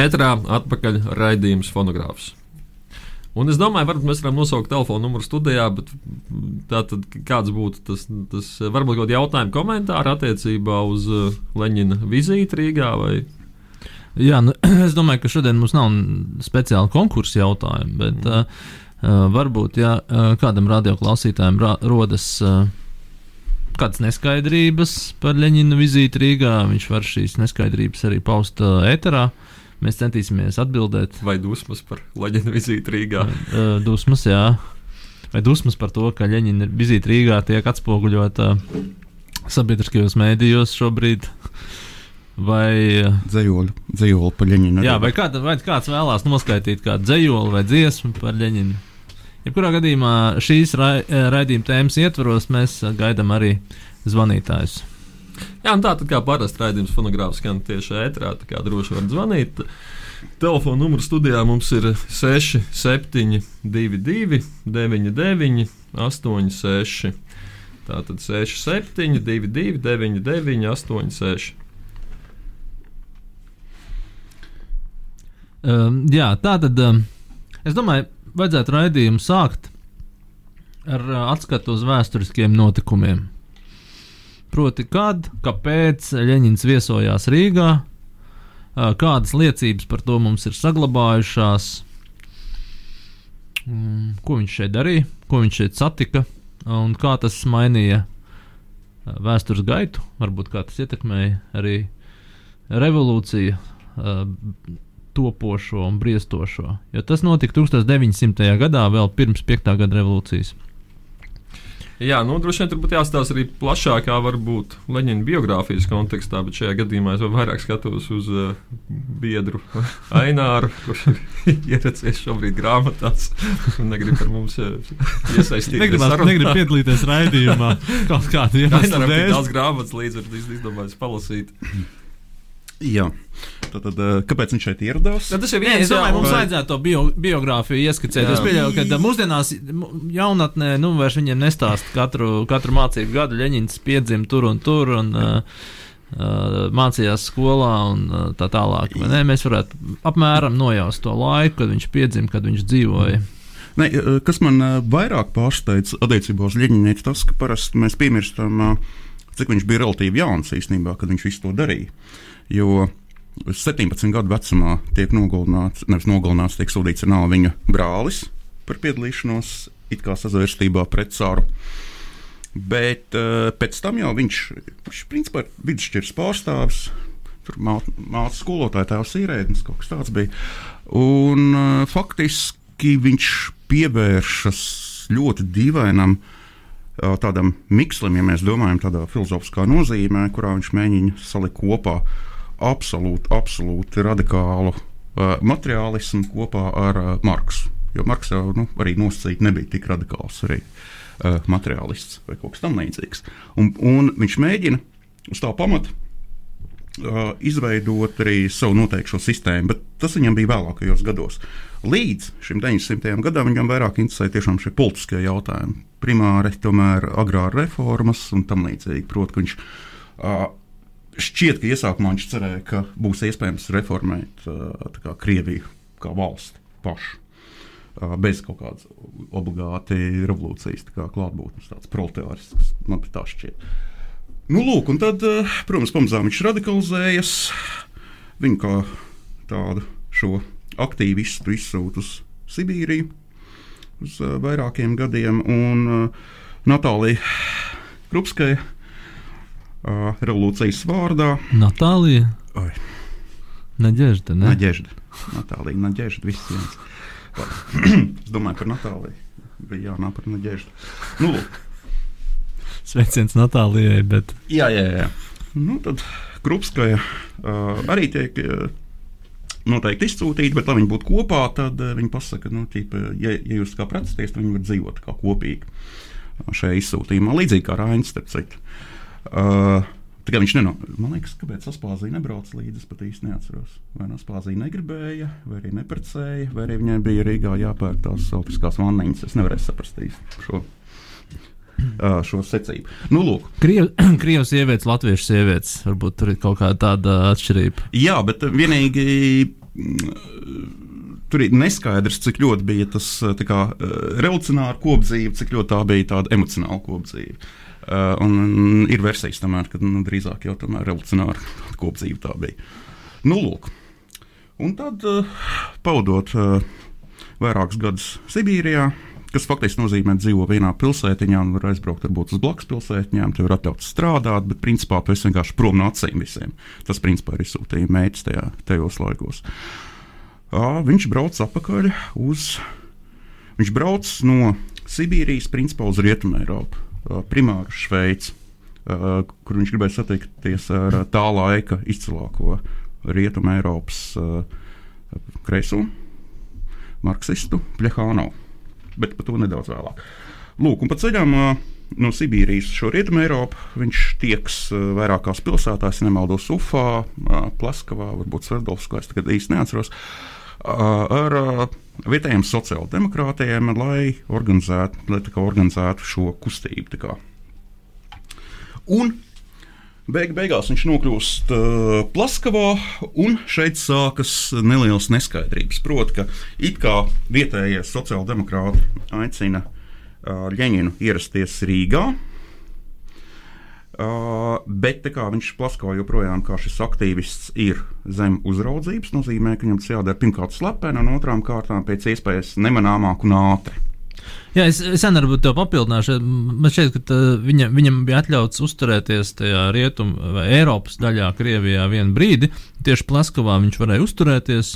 Ētrā 0.00 0.34
atpakaļ 0.60 1.00
raidījums 1.18 1.70
fonogrāfs. 1.74 2.34
Un 3.38 3.46
es 3.52 3.58
domāju, 3.60 3.86
varbūt 3.86 4.08
mēs 4.08 4.20
varam 4.24 4.40
nosaukt 4.40 4.70
telefonu 4.72 5.04
numuru 5.06 5.22
studijā, 5.22 5.68
bet 5.70 5.92
tātad 6.70 7.04
kāds 7.28 7.52
būtu 7.54 7.84
tas, 7.86 8.08
tas 8.32 8.48
varbūt 8.58 8.98
kaut 8.98 9.04
kādi 9.04 9.14
jautājumi, 9.14 9.54
komentāri 9.54 10.10
attiecībā 10.16 10.80
uz 10.90 11.06
uh, 11.06 11.36
Leņķina 11.58 12.00
vizīti 12.10 12.58
Rīgā 12.58 12.90
vai 12.98 13.20
Jā, 14.18 14.40
nu, 14.42 14.54
es 14.86 14.96
domāju, 14.96 15.22
ka 15.22 15.30
šodien 15.30 15.58
mums 15.60 15.74
nav 15.76 15.92
speciāla 16.42 16.90
konkursa 16.90 17.42
jautājuma, 17.44 17.94
bet 18.00 18.26
uh, 18.26 18.42
uh, 18.42 19.28
varbūt, 19.30 19.78
ja 19.80 19.96
uh, 20.00 20.32
kādam 20.40 20.66
radioklausītājam 20.70 21.60
ra 21.62 21.76
rodas 21.86 22.26
uh, 22.42 22.64
kādas 23.78 24.02
neskaidrības 24.02 24.96
par 25.22 25.38
Leņķina 25.38 25.78
vizīti 25.78 26.20
Rīgā, 26.20 26.56
viņš 26.72 26.90
var 26.90 27.06
šīs 27.06 27.38
neskaidrības 27.40 28.04
arī 28.10 28.18
paust 28.24 28.60
uh, 28.64 28.82
ēterā. 28.90 29.28
Mēs 29.80 29.96
centīsimies 29.96 30.58
atbildēt. 30.60 31.14
vai 31.24 31.38
dusmas 31.40 31.80
par 31.88 32.02
Leņķina 32.20 32.52
vizīti 32.52 32.92
Rīgā. 32.92 33.22
Dusmas, 33.86 34.26
jā. 34.28 34.42
Vai 35.32 35.40
dusmas 35.46 35.76
par 35.80 35.92
to, 35.94 36.10
ka 36.12 36.26
Leņķina 36.28 36.68
vizīte 36.76 37.08
Rīgā 37.08 37.38
tiek 37.48 37.64
atspoguļota 37.70 38.50
sabiedriskajos 39.50 40.16
mēdījos 40.20 40.74
šobrīd? 40.76 41.24
Vai, 42.40 43.04
Dzējoļu, 43.28 43.72
dzējoļu 43.92 44.30
pa 44.38 44.46
Ļeņinu. 44.48 44.84
jā, 44.86 44.94
vai, 45.02 45.10
kāda, 45.12 45.42
vai 45.44 45.58
kāds 45.60 45.90
vēlās 45.92 46.22
noskaidrot 46.24 46.80
kādu 46.84 47.04
dzējoli 47.04 47.52
vai 47.52 47.64
dziesmu 47.68 48.14
par 48.16 48.36
Leņķinu? 48.40 48.78
Jebkurā 49.44 49.70
gadījumā 49.76 50.12
šīs 50.44 50.72
rai, 50.76 50.94
raidījuma 51.08 51.64
tēmas 51.68 51.96
ietvaros 52.00 52.48
mēs 52.52 52.78
gaidām 52.96 53.32
arī 53.36 53.54
zvanītājus. 54.08 54.78
Jā, 55.64 55.74
tā 55.76 55.94
tad 55.94 56.06
kā 56.08 56.20
parasti 56.24 56.62
raidījums 56.62 56.94
fonogrāfs 56.96 57.40
skan 57.42 57.60
tieši 57.64 57.98
ētrā, 58.06 58.34
tā 58.40 58.48
kā 58.48 58.62
droši 58.64 58.96
var 58.96 59.08
zvanīt. 59.12 59.62
Telefona 60.40 60.82
numurs 60.82 61.08
studijā 61.08 61.42
mums 61.48 61.70
ir 61.76 61.92
6, 61.96 62.60
7, 62.76 63.40
2, 63.64 64.00
2, 64.08 64.40
9, 64.64 65.10
9, 65.16 65.64
8, 65.96 66.50
6. 66.56 67.14
Tātad 67.88 68.20
6, 68.22 68.60
7, 68.60 69.18
2, 69.24 69.48
2, 69.48 69.78
9, 69.84 70.20
9, 70.24 70.68
8, 70.74 71.10
6. 71.20 71.54
Um, 75.60 76.06
jā, 76.08 76.30
tā 76.40 76.54
tad 76.62 76.78
um, 76.80 77.02
es 77.68 77.74
domāju, 77.76 78.06
vajadzētu 78.32 78.72
raidījumu 78.72 79.20
sākt 79.20 79.68
ar 80.88 81.02
uh, 81.04 81.26
atskatu 81.34 81.74
uz 81.76 81.84
vēsturiskiem 81.84 82.54
notikumiem. 82.56 83.26
Proti, 84.50 84.84
kad, 84.90 85.28
kāpēc 85.44 86.10
Leņķins 86.18 86.66
viesojās 86.66 87.28
Rīgā, 87.30 87.68
kādas 88.74 89.34
liecības 89.36 89.86
par 89.90 90.02
to 90.02 90.18
mums 90.22 90.46
ir 90.48 90.56
saglabājušās, 90.58 91.68
mm, 93.66 94.20
ko 94.26 94.40
viņš 94.40 94.56
šeit 94.60 94.74
darīja, 94.74 95.06
ko 95.30 95.42
viņš 95.44 95.60
šeit 95.62 95.78
satika 95.78 96.24
un 96.66 96.94
kā 96.98 97.14
tas 97.22 97.38
mainīja 97.48 98.04
vēstures 99.06 99.64
gaitu, 99.66 100.02
varbūt 100.20 100.50
kā 100.52 100.64
tas 100.66 100.78
ietekmēja 100.82 101.40
arī 101.56 101.76
revolūciju. 102.70 103.56
Topošo 105.10 105.82
un 105.82 105.96
briestošo. 105.98 106.76
Jo 106.94 107.02
tas 107.02 107.24
notika 107.26 107.56
1900. 107.56 108.52
gadā, 108.60 108.84
vēl 108.94 109.10
pirms 109.18 109.42
5. 109.42 109.72
gada 109.80 109.98
revolūcijas. 109.98 110.52
Jā, 112.00 112.22
nu, 112.24 112.38
droši 112.40 112.62
vien 112.62 112.70
tur 112.72 112.78
būtu 112.80 112.96
jāstāsta 112.96 113.34
arī 113.34 113.42
plašākā, 113.60 114.14
varbūt 114.24 114.78
Leņķina 114.88 115.24
biogrāfijas 115.26 115.84
kontekstā, 115.90 116.40
bet 116.46 116.56
šajā 116.56 116.78
gadījumā 116.78 117.18
es 117.18 117.20
vēl 117.20 117.32
vairāk 117.34 117.60
skatos 117.60 118.06
uz 118.16 118.30
uh, 118.32 118.54
biedru 119.20 119.60
Aināru, 120.22 120.70
kurš 120.86 121.02
ir 121.12 121.18
ieracies 121.74 122.22
šobrīd 122.24 122.56
grāmatās 122.56 123.28
un 123.76 123.92
negrib 123.92 124.16
ar 124.16 124.32
mums 124.32 124.56
uh, 124.64 124.78
iesaistīties. 125.36 125.82
Negribas, 125.84 126.16
negrib 126.24 126.54
piedalīties 126.56 127.04
raidījumā. 127.10 127.74
Kaut 128.10 128.32
kāda 128.32 128.56
Aināram 128.56 128.80
iemesla 128.80 129.02
tik 129.04 129.12
dēļ. 129.12 129.32
daudz 129.36 129.52
grāmatas 129.52 129.96
līdz 130.00 130.22
ar 130.22 130.30
to 130.30 130.40
izdomājis 130.40 130.96
palasīt. 131.04 131.52
Jā, 132.80 133.10
tad, 133.72 133.86
tad 133.88 134.00
eh, 134.04 134.12
kāpēc 134.30 134.54
viņš 134.54 134.66
šeit 134.68 134.84
ieradās? 134.86 135.30
Ja, 135.32 135.40
tas 135.42 135.54
ir 135.56 135.62
Nē, 135.62 135.66
viens, 135.66 135.84
es 135.86 135.92
domāju, 135.92 136.16
mums 136.18 136.30
un- 136.30 136.36
vajadzētu 136.38 136.70
to 136.70 136.78
bio, 136.84 137.02
biogrāfiju 137.26 137.90
ieskicēt. 137.90 138.24
Jā. 138.26 138.36
Es 138.36 138.44
pieļauju, 138.44 138.76
ka 138.76 138.86
uh, 138.86 139.02
mūsdienās 139.02 139.52
jaunatnē 140.20 140.72
nu, 140.82 140.94
vairs 141.00 141.18
viņiem 141.20 141.44
nestāst 141.46 141.92
katru, 141.96 142.44
katru 142.50 142.76
mācību 142.76 143.16
gadu. 143.16 143.40
Leņķins 143.40 143.82
piedzima 143.86 144.28
tur 144.30 144.50
un 144.50 144.62
tur. 144.64 144.96
Un, 145.00 145.14
uh, 145.16 145.66
mācījās 146.74 147.22
skolā 147.30 147.74
un 147.92 148.00
uh, 148.10 148.22
tā 148.34 148.48
tālāk. 148.50 148.96
Ne, 148.98 149.20
mēs 149.22 149.44
varētu 149.46 150.00
apmēram 150.10 150.56
nojaust 150.58 151.04
to 151.04 151.12
laiku, 151.14 151.60
kad 151.60 151.70
viņš 151.70 151.86
piedzima, 151.94 152.32
kad 152.32 152.48
viņš 152.50 152.64
dzīvoja. 152.66 153.20
Ne, 153.76 153.86
eh, 153.86 154.18
kas 154.24 154.40
man 154.44 154.60
eh, 154.62 154.78
vairāk 154.92 155.32
pārsteidz 155.36 155.94
attiecībā 156.02 156.48
uz 156.48 156.56
Ļeņinu, 156.58 156.90
ir 156.90 157.04
tas, 157.04 157.22
ka 157.26 157.36
parasti 157.38 157.80
mēs 157.80 157.96
piemirstam, 158.00 158.60
eh, 158.66 158.96
cik 159.38 159.52
viņš 159.52 159.66
bija 159.68 159.84
relatīvi 159.84 160.20
jauns 160.20 160.52
īstenībā, 160.56 160.96
kad 160.98 161.12
viņš 161.12 161.26
visu 161.28 161.44
to 161.46 161.54
darīja. 161.56 161.90
Jo 162.50 162.88
17 163.46 164.12
gadu 164.12 164.30
vecumā 164.30 164.78
tiek 164.96 165.14
nogalināts, 165.16 165.86
nevis 165.88 166.08
nogalināts, 166.08 166.58
tiek 166.60 166.72
sūdīts 166.72 167.06
ar 167.06 167.14
nāvi 167.14 167.36
viņa 167.36 167.52
brālis 167.70 168.24
par 168.68 168.80
piedalīšanos 168.82 169.70
it 169.90 170.04
kā 170.04 170.14
sazvērstībā 170.18 170.84
pret 170.90 171.14
cāru. 171.16 171.46
Bet 172.54 173.14
uh, 173.18 173.50
pēc 173.54 173.78
tam 173.82 174.00
jau 174.00 174.10
viņš, 174.18 174.40
viņš 174.86 175.04
principā 175.10 175.44
ir 175.44 175.50
vidusšķiras 175.70 176.12
pārstāvis. 176.18 176.80
Tur 177.46 177.56
mācīja 177.62 178.26
skolotāja 178.36 178.90
tēvs 178.92 179.16
īrēdnis, 179.22 179.62
kaut 179.66 179.80
kas 179.80 179.90
tāds 179.90 180.12
bija. 180.14 180.30
Un 180.98 181.54
uh, 181.54 181.86
faktiski 181.90 182.96
viņš 183.00 183.30
pievēršas 183.70 184.62
ļoti 185.14 185.46
dīvainam 185.54 186.18
uh, 186.18 187.14
tādam 187.22 187.54
mikslim, 187.70 188.18
ja 188.18 188.26
mēs 188.26 188.44
domājam 188.46 188.82
tādā 188.82 189.06
filozofiskā 189.10 189.66
nozīmē, 189.70 190.28
kurā 190.34 190.52
viņš 190.58 190.74
mēģina 190.76 191.16
salikt 191.22 191.58
kopā 191.62 192.00
absolūti, 192.60 193.30
absolūti 193.34 194.04
radikālu 194.06 194.72
uh, 194.74 195.36
materiālismu 195.42 196.28
kopā 196.32 196.70
ar 196.76 197.00
uh, 197.00 197.12
Marksu. 197.26 197.70
Jo 197.96 198.04
Marks 198.06 198.30
jau 198.30 198.52
nu, 198.54 198.68
arī 198.78 198.94
nosacīti 198.98 199.42
nebija 199.42 199.72
tik 199.72 199.88
radikāls 199.90 200.44
arī 200.46 200.60
uh, 200.60 201.40
materiālists 201.50 202.20
vai 202.28 202.36
kaut 202.38 202.54
kas 202.54 202.62
tamlīdzīgs. 202.64 203.24
Un, 203.58 203.72
un 203.82 204.12
viņš 204.20 204.38
mēģina 204.44 204.78
uz 205.34 205.42
tā 205.42 205.50
pamata 205.58 205.90
uh, 205.90 207.32
izveidot 207.40 208.22
arī 208.22 208.44
savu 208.52 208.78
noteikto 208.78 209.18
sistēmu, 209.22 209.72
bet 209.72 209.82
tas 210.02 210.14
viņam 210.18 210.38
bija 210.38 210.52
vēlākajos 210.54 211.04
gados. 211.06 211.40
Līdz 211.80 212.30
šim 212.44 212.60
900. 212.60 213.16
gadam 213.24 213.48
viņam 213.50 213.70
vairāk 213.70 214.02
interesēja 214.02 214.42
šie 214.44 214.72
politiskie 214.76 215.22
jautājumi. 215.24 215.80
Primāri 216.00 216.52
tomēr 216.60 217.08
agrāra 217.20 217.64
reformas 217.64 218.26
un 218.36 218.44
tam 218.48 218.66
līdzīgi. 218.68 219.06
Protams, 219.08 219.38
viņš 219.40 219.54
uh, 219.56 220.50
šķiet, 221.22 221.60
ka 221.60 221.70
iesākumā 221.70 222.14
viņš 222.14 222.26
cerēja, 222.32 222.60
ka 222.66 222.82
būs 223.00 223.24
iespējams 223.28 223.68
reformēt 223.76 224.46
kā 225.04 225.14
Krieviju 225.20 225.68
kā 226.00 226.12
valsti 226.16 226.60
pašu. 226.84 227.18
Bez 228.22 228.40
kaut 228.46 228.60
kādas 228.62 228.86
obligāti 229.34 229.98
revolūcijas 230.28 230.86
kā 230.94 231.08
klātbūtnes, 231.12 231.68
tāds 231.72 231.90
proletārisks, 231.90 232.72
man 232.88 233.02
tā 233.12 233.24
šķiet. 233.28 233.64
Nu, 234.50 234.62
lūk, 234.64 234.88
un 234.90 234.98
tad, 235.02 235.22
protams, 235.68 235.92
pamazām 235.94 236.26
viņš 236.26 236.40
radikalizējas. 236.48 237.32
Viņu 238.40 238.60
kā 238.62 238.74
tādu 239.50 239.84
šo 240.14 240.38
aktīvistu 240.80 241.52
izsūta 241.54 242.00
uz 242.02 242.20
Sibīriju 242.50 243.10
uz 244.00 244.16
vairākiem 244.18 244.96
gadiem, 244.98 245.42
un 245.44 246.10
Natālija 246.68 247.20
Krupskaja 248.10 248.58
uh, 249.84 250.12
revolūcijas 250.20 250.82
vārdā. 250.88 251.34
Natālija. 251.56 252.30
Oi, 252.58 252.70
Naģežda, 253.80 254.36
ne? 254.36 254.50
Naģežda. 254.50 254.92
Natālija, 255.36 255.80
Naģežda, 255.86 256.28
viss 256.28 256.50
viens. 256.50 256.76
es 258.24 258.32
domāju 258.32 258.60
par 258.60 258.70
Natāliju. 258.74 259.16
Bija 259.70 259.92
jānāk 259.92 260.16
par 260.16 260.28
Naģeždu. 260.28 260.74
Nu, 261.22 261.32
lūk. 261.36 261.60
Sveiciens 262.90 263.36
Natālijai. 263.38 264.02
Bet... 264.08 264.34
Jā, 264.52 264.68
jā, 264.72 264.84
jā. 265.02 265.08
Nu, 265.54 265.78
tad 265.84 266.02
Krupskaja 266.44 266.98
uh, 267.00 267.80
arī 267.90 268.08
tiek 268.12 268.36
uh, 268.42 268.68
noteikti 269.68 270.08
izsūtīta, 270.08 270.56
bet, 270.58 270.68
lai 270.68 270.78
viņi 270.80 270.90
būtu 270.90 271.08
kopā, 271.08 271.42
tad 271.56 271.80
uh, 271.80 271.94
viņi 271.96 272.12
pasaka, 272.12 272.52
nu, 272.52 272.66
tīpa, 272.70 273.10
ja, 273.20 273.34
ja 273.36 273.60
jūs 273.60 273.76
kā 273.78 273.88
precēties, 273.88 274.32
tad 274.34 274.42
viņi 274.42 274.56
var 274.56 274.64
dzīvot 274.66 275.02
kā 275.04 275.16
kopīgi 275.20 275.74
šajā 276.56 276.78
izsūtījumā, 276.80 277.34
līdzīgi 277.36 277.66
kā 277.66 277.76
Rainis, 277.76 278.14
starp 278.14 278.30
citu. 278.32 278.56
Uh, 278.56 278.89
Tā 280.30 280.34
kā 280.34 280.40
viņš 280.42 280.52
nenāk, 280.58 280.82
man 281.00 281.14
liekas, 281.16 281.32
kāpēc 281.40 281.64
Aspāzija 281.70 282.12
nebrauca 282.12 282.58
līdzi, 282.58 282.82
es 282.82 282.88
pat 282.88 283.00
īsti 283.02 283.26
neatceros. 283.26 283.78
Vai 283.98 284.06
no 284.06 284.18
Aspāzija 284.18 284.60
negribēja, 284.60 285.30
vai 285.48 285.56
arī 285.58 285.72
neprecēja, 285.74 286.50
vai 286.54 286.66
arī 286.66 286.76
viņai 286.82 286.98
bija 287.06 287.24
Rīgā 287.26 287.54
jāpērk 287.58 288.02
tās 288.04 288.28
celtiskās 288.28 288.78
vanniņas. 288.78 289.24
Es 289.26 289.34
nevarēju 289.40 289.64
saprast 289.64 289.98
īsti 290.06 290.44
šo. 290.44 290.62
Uh, 291.80 292.18
šo 292.28 292.42
secību. 292.44 292.92
Nu, 293.08 293.22
lūk. 293.24 293.46
Kriev, 293.62 293.88
Krievijas 294.20 294.52
sievietes, 294.52 294.86
latviešu 294.86 295.24
sievietes. 295.24 295.78
Varbūt 295.88 296.18
tur 296.20 296.34
ir 296.34 296.38
kaut 296.42 296.60
kāda 296.60 296.76
tāda 296.84 297.16
atšķirība. 297.30 297.88
Jā, 297.96 298.18
bet 298.28 298.44
vienīgi 298.44 299.06
tur 301.30 301.44
ir 301.44 301.54
neskaidrs, 301.56 302.20
cik 302.26 302.40
ļoti 302.42 302.66
bija 302.66 302.86
tas 302.96 303.08
kā, 303.46 303.62
revolucionāra 304.20 304.76
kopdzīve, 304.82 305.34
cik 305.38 305.54
ļoti 305.54 305.72
tā 305.72 305.80
bija 305.88 306.08
tāda 306.14 306.34
emocionāla 306.36 306.80
kopdzīve. 306.84 307.36
Uh, 307.90 308.12
un 308.20 308.86
ir 308.92 309.00
versijas, 309.02 309.40
tomēr, 309.40 309.70
ka 309.72 309.78
nu, 309.80 310.02
drīzāk 310.06 310.44
jau 310.46 310.52
tomēr 310.60 310.84
revolucionāra 310.84 311.40
kopdzīve 311.80 312.20
tā 312.22 312.34
bija. 312.38 312.58
Nu, 313.24 313.40
lūk. 313.40 313.70
Un 314.60 314.74
tad, 314.76 315.00
uh, 315.08 315.24
pavadot 315.82 316.34
uh, 316.36 316.60
vairākus 317.40 317.80
gadus 317.80 318.10
Sibīrijā, 318.30 318.90
kas 319.32 319.48
faktiski 319.48 319.80
nozīmē, 319.80 320.18
dzīvo 320.20 320.44
vienā 320.50 320.74
pilsētiņā 320.76 321.40
un 321.40 321.54
var 321.56 321.70
aizbraukt 321.72 322.04
varbūt 322.04 322.36
uz 322.36 322.42
blakus 322.42 322.68
pilsētiņām, 322.68 323.32
tev 323.34 323.48
ir 323.48 323.56
atļauts 323.56 323.92
strādāt, 323.94 324.50
bet 324.50 324.60
principā 324.62 325.00
tu 325.00 325.16
esi 325.16 325.30
vienkārši 325.30 325.56
prom 325.56 325.80
no 325.80 325.88
acīm 325.88 326.20
visiem. 326.20 326.52
Tas 326.86 327.00
principā 327.02 327.38
ir 327.38 327.46
izsūtījuma 327.46 327.96
mērķis 327.96 328.28
tajos 328.68 329.00
laikos. 329.00 329.40
À, 329.40 329.89
viņš 330.50 331.06
brauc 331.12 331.40
atpakaļ 331.44 331.90
uz. 332.18 332.58
Viņš 333.60 333.72
brauc 333.76 334.10
no 334.26 334.54
Sibīrijas 334.90 335.50
principā 335.52 335.86
uz 335.86 336.00
Rietumu 336.02 336.40
Eiropu, 336.40 336.80
primāri 337.30 337.74
Šveici, 337.76 338.34
kur 338.84 339.60
viņš 339.60 339.72
gribēja 339.74 340.00
satikties 340.00 340.70
ar 340.74 341.02
tā 341.12 341.24
laika 341.30 341.80
izcilāko 341.86 342.58
Rietumu 343.04 343.54
Eiropas 343.54 344.02
kreiso 345.46 345.84
marksistu 347.06 347.60
Plehānovu 347.78 348.50
bet 349.00 349.16
par 349.16 349.26
to 349.28 349.38
nedaudz 349.40 349.70
vēlāk. 349.72 350.00
Lūk, 350.60 350.84
un 350.84 350.90
pa 350.90 350.98
ceļam 351.00 351.36
no 352.00 352.10
Sibīrijas 352.14 352.70
šo 352.74 352.92
rietumu 352.94 353.22
Eiropu 353.24 353.80
viņš 353.80 354.02
tieks 354.20 354.58
vairākās 354.98 355.42
pilsētās, 355.46 356.00
ja 356.00 356.06
nemaldos, 356.06 356.50
Ufā, 356.54 357.02
Plaskavā, 357.60 358.12
varbūt 358.20 358.46
Sverdlovskā, 358.46 359.00
es 359.00 359.10
tagad 359.10 359.32
īsti 359.34 359.56
neatceros, 359.56 359.90
ar 360.64 361.36
vietējiem 362.06 362.44
sociāldemokrātiem, 362.46 363.72
lai 363.76 364.20
organizētu, 364.28 365.06
lai 365.10 365.20
organizētu 365.40 366.06
šo 366.06 366.30
kustību. 366.40 367.16
Un 368.90 369.18
Beig 370.10 370.32
beigās 370.34 370.66
viņš 370.66 370.82
nokļūst 370.88 371.52
uh, 371.54 371.90
Plaskavā, 372.10 372.72
un 373.14 373.36
šeit 373.46 373.78
sākas 373.78 374.32
nelielas 374.58 375.06
neskaidrības. 375.12 375.78
Proti, 375.84 376.16
ka 376.16 376.24
it 376.58 376.80
kā 376.82 377.04
vietējie 377.30 377.84
sociāldemokrāti 377.86 378.82
aicina 379.14 379.60
uh, 379.62 380.48
Ļeņinu 380.50 380.96
ierasties 381.04 381.60
Rīgā, 381.68 382.02
uh, 382.10 382.29
bet 384.66 385.04
kā 385.14 385.26
viņš 385.32 385.52
Plaskavā 385.58 385.96
joprojām 385.98 386.42
kā 386.46 386.56
šis 386.60 386.78
aktīvists 386.86 387.52
ir 387.58 387.82
zem 388.04 388.38
uzraudzības, 388.48 389.12
nozīmē, 389.16 389.56
ka 389.56 389.66
viņam 389.66 389.80
tas 389.82 389.92
jādara 389.92 390.20
pirmkārt 390.20 390.56
slepeni, 390.56 391.02
un 391.02 391.14
otrām 391.16 391.42
kārtām 391.44 391.84
pēc 391.88 392.10
iespējas 392.14 392.56
nemanāmāk 392.60 393.26
un 393.28 393.36
ātri. 393.36 393.86
Jā, 394.54 394.66
es, 394.66 394.80
es 394.82 395.04
arī 395.06 395.22
varbūt 395.22 395.44
te 395.44 395.52
papildināšu. 395.54 396.16
Man 396.20 396.72
šķiet, 396.72 396.90
ka 396.96 397.02
tā, 397.10 397.18
viņa, 397.44 397.68
viņam 397.74 398.00
bija 398.08 398.22
atļauts 398.22 398.62
uzturēties 398.66 399.32
tajā 399.38 399.68
rietumu 399.76 400.34
vai 400.36 400.48
Eiropas 400.58 400.98
daļā, 401.00 401.30
Krievijā, 401.38 401.86
vienu 401.92 402.14
brīdi. 402.16 402.50
Tieši 402.86 403.06
Plaskavā 403.08 403.60
viņš 403.62 403.78
varēja 403.80 404.04
uzturēties, 404.04 404.74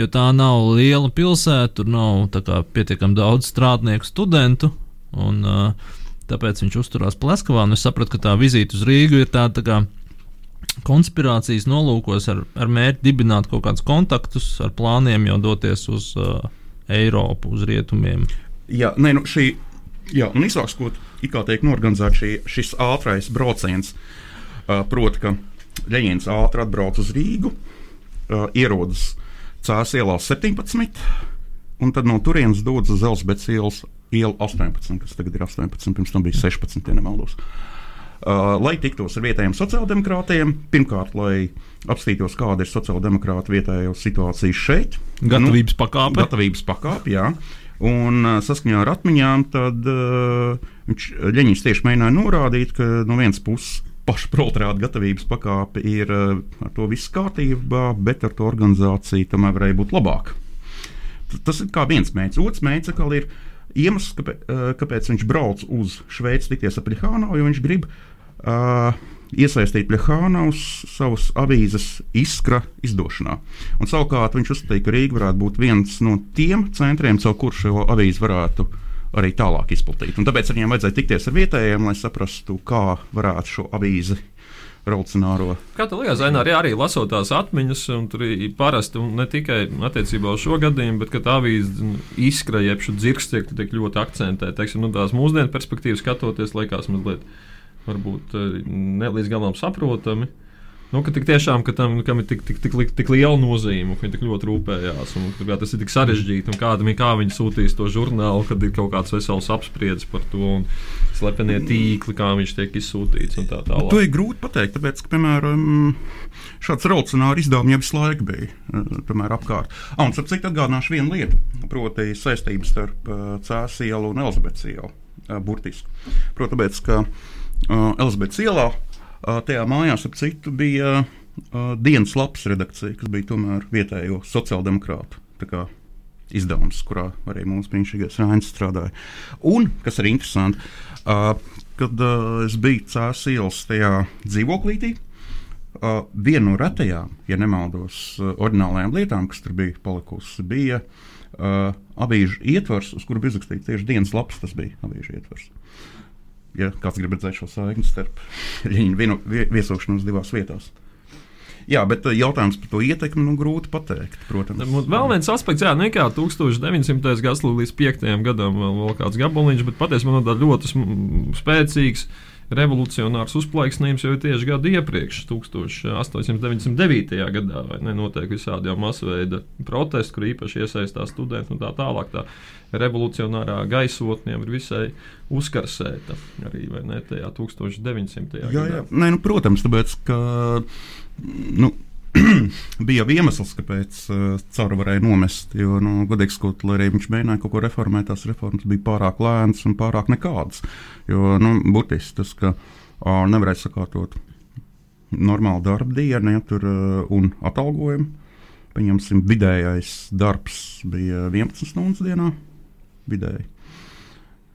jo 0.00 0.08
tā 0.10 0.26
nav 0.36 0.72
liela 0.78 1.12
pilsēta, 1.12 1.74
tur 1.80 1.90
nav 1.92 2.30
kā, 2.38 2.62
pietiekami 2.74 3.18
daudz 3.18 3.50
strādnieku, 3.52 4.08
studentu. 4.08 4.72
Un, 5.10 5.42
uh, 5.44 5.96
tāpēc 6.30 6.62
viņš 6.64 6.76
uzturās 6.80 7.18
Plaskavā. 7.20 7.66
Es 7.74 7.84
sapratu, 7.86 8.16
ka 8.16 8.28
tā 8.28 8.36
vizīte 8.40 8.78
uz 8.78 8.86
Rīgu 8.88 9.24
ir 9.24 9.32
tāda 9.32 9.60
tā 9.60 9.66
kā 9.66 9.80
konspirācijas 10.86 11.66
nolūkos 11.68 12.28
ar, 12.32 12.44
ar 12.54 12.70
mērķi 12.70 13.04
dibināt 13.04 13.50
kaut 13.50 13.64
kādus 13.66 13.84
kontaktus, 13.86 14.46
ar 14.62 14.72
plāniem 14.76 15.26
jau 15.28 15.38
doties 15.42 15.86
uz 15.92 16.12
uh, 16.18 16.46
Eiropu, 16.90 17.54
uz 17.56 17.66
rietumiem. 17.68 18.26
Jā, 18.70 18.92
nē, 18.96 19.14
nu 19.18 19.24
šī, 19.28 19.50
jā, 20.14 20.30
un 20.34 20.46
izsākot, 20.46 20.98
kā 21.30 21.44
teikt, 21.46 21.66
norganizēt 21.66 22.18
šī, 22.20 22.32
šis 22.48 22.74
ātrais 22.80 23.30
brauciens, 23.34 23.94
uh, 23.94 24.82
proti, 24.90 25.24
ka 25.24 25.36
Leņķins 25.90 26.28
ātri 26.30 26.64
atbrauc 26.64 26.98
uz 27.00 27.12
Rīgu, 27.16 27.52
uh, 27.52 28.46
ierodas 28.58 29.14
Cēlā 29.66 29.84
ielā 30.00 30.16
17, 30.22 31.00
un 31.84 31.92
tad 31.92 32.08
no 32.08 32.16
turienes 32.24 32.62
dodas 32.64 32.94
uz 32.94 33.02
Zelzbetes 33.02 33.48
ielas 33.52 33.82
ielu 34.14 34.34
18, 34.38 34.98
kas 35.02 35.18
tagad 35.18 35.36
ir 35.36 35.44
18, 35.46 35.94
pirms 35.96 36.14
tam 36.14 36.24
bija 36.26 36.38
16, 36.40 36.82
ja 36.86 36.96
nemaldos. 36.96 37.36
Uh, 38.20 38.58
lai 38.60 38.74
tiktos 38.76 39.14
ar 39.16 39.24
vietējiem 39.24 39.54
sociāldemokrātiem, 39.56 40.52
pirmkārt, 40.72 41.14
lai 41.16 41.48
apstītos, 41.88 42.34
kāda 42.36 42.66
ir 42.66 42.68
sociāldemokrāta 42.68 43.54
vietējā 43.54 43.94
situācija 43.96 44.56
šeit. 44.56 44.98
Gatavības 45.22 45.72
nu, 45.72 45.78
pakāpe. 45.80 46.20
Gatavības 46.20 46.66
pakāpe, 46.68 47.14
jā. 47.14 47.30
Un 47.80 48.26
saskaņā 48.44 48.82
ar 48.82 48.90
atmiņām, 48.92 49.46
tad 49.54 49.88
uh, 49.88 50.74
viņš 50.90 51.06
Ļeņķis 51.32 51.64
tieši 51.64 51.86
mēģināja 51.86 52.16
norādīt, 52.18 52.74
ka 52.76 52.90
no 53.08 53.16
vienas 53.16 53.40
puses 53.40 53.80
paša 54.10 54.28
proletariāta 54.32 54.82
gatavības 54.84 55.26
pakāpe 55.30 55.80
ir 55.86 56.12
uh, 56.12 56.40
ar 56.60 56.74
to 56.76 56.88
viss 56.90 57.08
kārtībā, 57.14 57.90
bet 57.96 58.26
ar 58.26 58.34
to 58.36 58.48
organizāciju 58.48 59.30
tomēr 59.32 59.56
varēja 59.56 59.78
būt 59.80 59.94
labāk. 59.96 60.34
Tas 61.46 61.62
ir 61.62 61.70
kā 61.72 61.86
viens 61.88 62.12
mērķis. 62.12 62.42
Otrs 62.42 62.64
mērķis 62.66 62.92
atkal 62.92 63.14
ir 63.16 63.30
iemesls, 63.78 64.12
kāpēc, 64.18 64.44
uh, 64.46 64.66
kāpēc 64.80 65.12
viņš 65.12 65.24
brauc 65.28 65.64
uz 65.68 66.00
Šveici 66.12 66.54
tikties 66.54 66.78
ar 66.80 66.86
Plihānu, 66.86 67.30
jo 67.36 67.46
viņš 67.46 67.62
grib 67.64 67.86
uh, 67.86 68.94
iesaistīt 69.36 69.88
Plehānaus 69.90 70.60
savas 70.90 71.30
avīzes 71.38 72.00
izskra 72.16 72.62
izdošanā. 72.86 73.38
Un 73.78 73.90
savukārt 73.90 74.36
viņš 74.38 74.54
uzskatīja, 74.56 74.84
ka 74.86 74.94
Rīga 74.94 75.18
varētu 75.18 75.42
būt 75.42 75.60
viens 75.62 75.98
no 76.04 76.18
tiem 76.36 76.68
centriem, 76.76 77.20
caur 77.22 77.36
kur 77.38 77.54
šo 77.54 77.86
avīzi 77.86 78.22
varētu 78.22 78.66
arī 79.20 79.32
tālāk 79.34 79.72
izplatīt. 79.74 80.18
Un 80.18 80.26
tāpēc 80.26 80.52
viņiem 80.52 80.70
vajadzēja 80.70 80.96
tikties 80.98 81.26
ar 81.26 81.36
vietējiem, 81.38 81.86
lai 81.88 81.96
saprastu, 81.98 82.58
kā 82.66 82.98
varētu 83.16 83.54
šo 83.54 83.66
avīzi 83.74 84.18
revolucionāro. 84.88 85.54
Tev 85.76 86.00
liekas, 86.00 86.18
Zainā, 86.20 86.42
arī, 86.42 86.54
arī 86.56 86.72
lasot 86.78 87.10
tās 87.12 87.32
atmiņas, 87.34 87.82
un 87.96 88.08
tur 88.12 88.24
ir 88.26 88.54
parasti 88.58 89.02
ne 89.02 89.26
tikai 89.30 89.62
attiecībā 89.90 90.34
uz 90.36 90.44
šo 90.44 90.58
gadījumu, 90.62 91.02
bet 91.02 91.16
tā 91.24 91.36
avīze 91.40 91.92
izskrēja, 92.20 92.74
jeb 92.74 92.84
šo 92.86 92.96
dzirksts 92.96 93.34
tiek, 93.34 93.52
tiek 93.56 93.74
ļoti 93.76 94.00
akcentēta. 94.02 94.56
Teiksim, 94.58 94.84
nu, 94.84 94.92
tās 94.94 95.14
mūsdienu 95.16 95.52
perspektīvas 95.52 96.02
skatoties, 96.04 96.56
liekas 96.56 96.90
mazliet 96.92 97.24
varbūt 97.88 98.36
eh, 98.36 98.60
ne 98.70 99.10
līdz 99.12 99.32
galam 99.32 99.56
saprotami. 99.58 100.30
Nu, 100.90 101.04
ka 101.06 101.12
tik 101.14 101.22
tiešām, 101.22 101.62
ka 101.62 101.70
tam 101.70 102.00
ir 102.02 102.26
tik, 102.26 102.40
tik, 102.42 102.56
tik, 102.58 102.74
tik 102.98 103.10
liela 103.12 103.38
nozīme, 103.38 103.94
ka 103.94 104.02
viņi 104.02 104.14
tik 104.16 104.24
ļoti 104.26 104.48
rūpējās. 104.48 105.12
Un, 105.20 105.28
kā, 105.38 105.54
tas 105.60 105.74
ir 105.76 105.82
tik 105.84 105.92
sarežģīti, 105.94 106.50
ir 106.50 106.96
kā 106.98 107.12
viņi 107.20 107.36
sūtīs 107.36 107.76
to 107.78 107.86
žurnālu, 107.94 108.42
kad 108.48 108.66
ir 108.66 108.72
kaut 108.74 108.90
kāds 108.96 109.14
vesels 109.14 109.46
apspriedzes 109.54 110.08
par 110.10 110.24
to, 110.32 110.42
un 110.58 110.66
slepenie 111.14 111.60
tīkli, 111.62 112.16
kā 112.18 112.32
viņš 112.40 112.56
tiek 112.58 112.74
izsūtīts. 112.82 113.38
Tā 113.38 113.62
tālāk. 113.68 113.86
To 113.92 114.02
ir 114.02 114.10
grūti 114.10 114.42
pateikt, 114.42 114.74
tāpēc, 114.80 115.04
ka, 115.06 115.14
piemēram, 115.14 115.94
šāds 116.58 116.90
revolucionārs 116.90 117.46
izdevums 117.46 117.76
jau 117.76 117.80
visu 117.84 118.00
laiku 118.00 118.28
bija 118.32 118.50
eh, 118.50 119.00
tomēr, 119.06 119.38
apkārt. 119.38 119.70
Ah, 119.94 120.08
un, 120.08 120.16
cik 120.18 120.50
atgādināšu 120.50 120.96
vienu 120.96 121.14
lietu, 121.14 121.38
proti, 121.70 122.10
saistības 122.18 122.74
starp 122.74 123.06
uh, 123.06 123.36
Cēlā 123.46 123.70
ielu 123.86 124.10
un 124.10 124.24
Elizabetes 124.26 124.66
ielu. 124.66 124.90
Uh, 125.28 125.38
burtiski. 125.38 125.86
Protams, 126.34 126.82
ka 126.82 127.04
uh, 127.04 127.90
Elizabetes 127.94 128.42
ielā 128.42 128.72
uh, 128.72 128.78
tajā 129.24 129.66
mājās, 129.68 130.06
ap 130.08 130.16
citu, 130.18 130.52
bija 130.54 131.02
dienas 131.80 132.16
lapas 132.18 132.46
redakcija, 132.50 132.96
kas 133.00 133.12
bija 133.12 133.30
tomēr 133.30 133.66
vietējo 133.72 134.20
sociāldemokrātu 134.28 135.20
izdevums, 136.36 136.80
kurā 136.86 137.10
arī 137.30 137.44
mūsu 137.48 137.72
brīnišķīgais 137.72 138.18
Rainis 138.20 138.50
strādāja. 138.52 138.92
Un, 139.46 139.70
kas 139.84 140.00
ir 140.00 140.10
interesanti, 140.10 140.60
uh, 141.04 141.32
kad 141.80 142.02
uh, 142.04 142.42
es 142.46 142.56
biju 142.60 142.86
Cēlā 142.90 143.34
ielas 143.34 143.62
tajā 143.68 143.92
dzīvoklītī, 144.26 144.92
uh, 144.94 146.02
viena 146.14 146.46
no 146.50 146.58
retajām, 146.60 147.14
ja 147.30 147.38
nemaldos, 147.40 148.02
uh, 148.20 148.34
oriģinālajām 148.36 148.96
lietām, 148.96 149.30
kas 149.30 149.42
tur 149.44 149.56
bija 149.58 149.78
palikusi, 149.84 150.44
bija 150.46 150.82
uh, 150.82 151.72
avīžu 152.00 152.40
ietvers, 152.54 152.92
uz 152.96 153.06
kuru 153.08 153.22
bija 153.22 153.36
izrakstīts 153.36 153.68
tieši 153.68 153.88
dienas 153.88 154.14
lapas. 154.16 154.40
Tas 154.42 154.54
bija 154.58 154.76
avīžu 154.86 155.18
ietvers. 155.18 155.50
Ja 156.58 156.70
kāds 156.82 157.00
grib 157.00 157.14
redzēt 157.16 157.40
šo 157.40 157.50
saikni 157.50 157.86
starp 157.86 158.20
Ļeņina 158.68 159.18
viesošanos 159.52 160.06
divās 160.06 160.32
vietās. 160.34 160.70
Jā, 161.70 161.84
bet 161.86 162.06
uh, 162.08 162.14
jautājums 162.16 162.56
par 162.58 162.70
to 162.72 162.80
ietekmi 162.82 163.22
nu, 163.22 163.36
grūti 163.38 163.70
pateikt. 163.70 164.16
Protams, 164.30 164.64
vēl 164.90 165.10
viens 165.12 165.28
aspekts, 165.30 165.62
jā, 165.62 165.74
nekā 165.78 166.08
1900. 166.16 167.12
gads 167.22 167.44
līdz 167.46 167.74
5. 167.78 168.06
gadam 168.26 168.58
vēl, 168.58 168.96
kāds 168.98 169.20
gabaliņš, 169.20 169.62
bet 169.68 169.78
patiesībā 169.78 170.16
no 170.16 170.24
tā 170.26 170.34
ļoti 170.40 170.72
spēcīgs 171.38 172.08
revolucionārs 172.50 173.36
uzplaiksnījums 173.38 174.04
jau 174.04 174.12
ir 174.14 174.20
tieši 174.22 174.48
gadu 174.48 174.70
iepriekš, 174.72 175.22
1899. 175.30 177.18
gadā, 177.36 177.62
vai 177.68 177.78
ne? 177.84 177.94
Notiek 177.96 178.30
visādi 178.30 178.70
jau 178.70 178.76
masveida 178.80 179.42
protesti, 179.66 180.14
kur 180.16 180.26
īpaši 180.32 180.64
iesaistās 180.64 181.12
studenti 181.14 181.54
un 181.54 181.62
tā 181.62 181.70
tālāk. 181.78 182.10
Tā 182.14 182.22
revolucionārā 182.74 183.58
gaisotne 183.70 184.34
jau 184.34 184.42
ir 184.44 184.50
visai 184.54 184.86
uzkarsēta 185.30 186.14
arī, 186.48 186.66
vai 186.70 186.82
ne, 186.86 186.98
tajā 187.06 187.30
1900. 187.38 188.42
Jā, 188.42 188.50
gadā. 188.50 188.66
jā. 188.74 188.82
Nē, 188.90 189.06
nu, 189.14 189.22
protams, 189.22 189.62
tāpēc, 189.66 189.88
ka 190.06 190.18
nu, 191.62 191.68
bija 192.86 193.04
jau 193.04 193.14
iemesls, 193.14 193.52
kāpēc 193.58 193.98
uh, 194.10 194.22
Cāra 194.54 194.78
varēja 194.78 195.02
nomest. 195.04 195.54
Jo, 195.58 195.78
nu, 195.82 196.04
godīgi 196.10 196.34
sakot, 196.34 196.64
lai 196.66 196.78
arī 196.78 196.88
viņš 196.96 197.06
mēģināja 197.12 197.42
kaut 197.42 197.54
ko 197.54 197.62
reformēt, 197.62 198.08
tās 198.08 198.26
reformas 198.28 198.66
bija 198.66 198.82
pārāk 198.88 199.20
lēnas 199.22 199.62
un 199.68 199.76
pārāk 199.78 200.10
nekādas. 200.10 200.64
Jo, 201.10 201.36
nu, 201.42 201.58
burtiski 201.70 202.18
tas, 202.20 202.32
ka 202.38 202.54
uh, 202.54 203.22
nevarēja 203.30 203.66
sakārtot 203.66 204.16
normālu 205.10 205.62
darba 205.66 205.96
dienu, 205.98 206.34
ja 206.34 206.42
tur 206.46 206.66
uh, 206.66 207.12
un 207.14 207.30
atalgojumu. 207.46 208.10
Pieņemsim, 208.74 209.24
vidējais 209.26 209.94
darbs 210.14 210.58
bija 210.86 211.26
11 211.32 211.72
stundas 211.72 212.02
dienā. 212.06 212.30
Vidēji. 213.10 213.48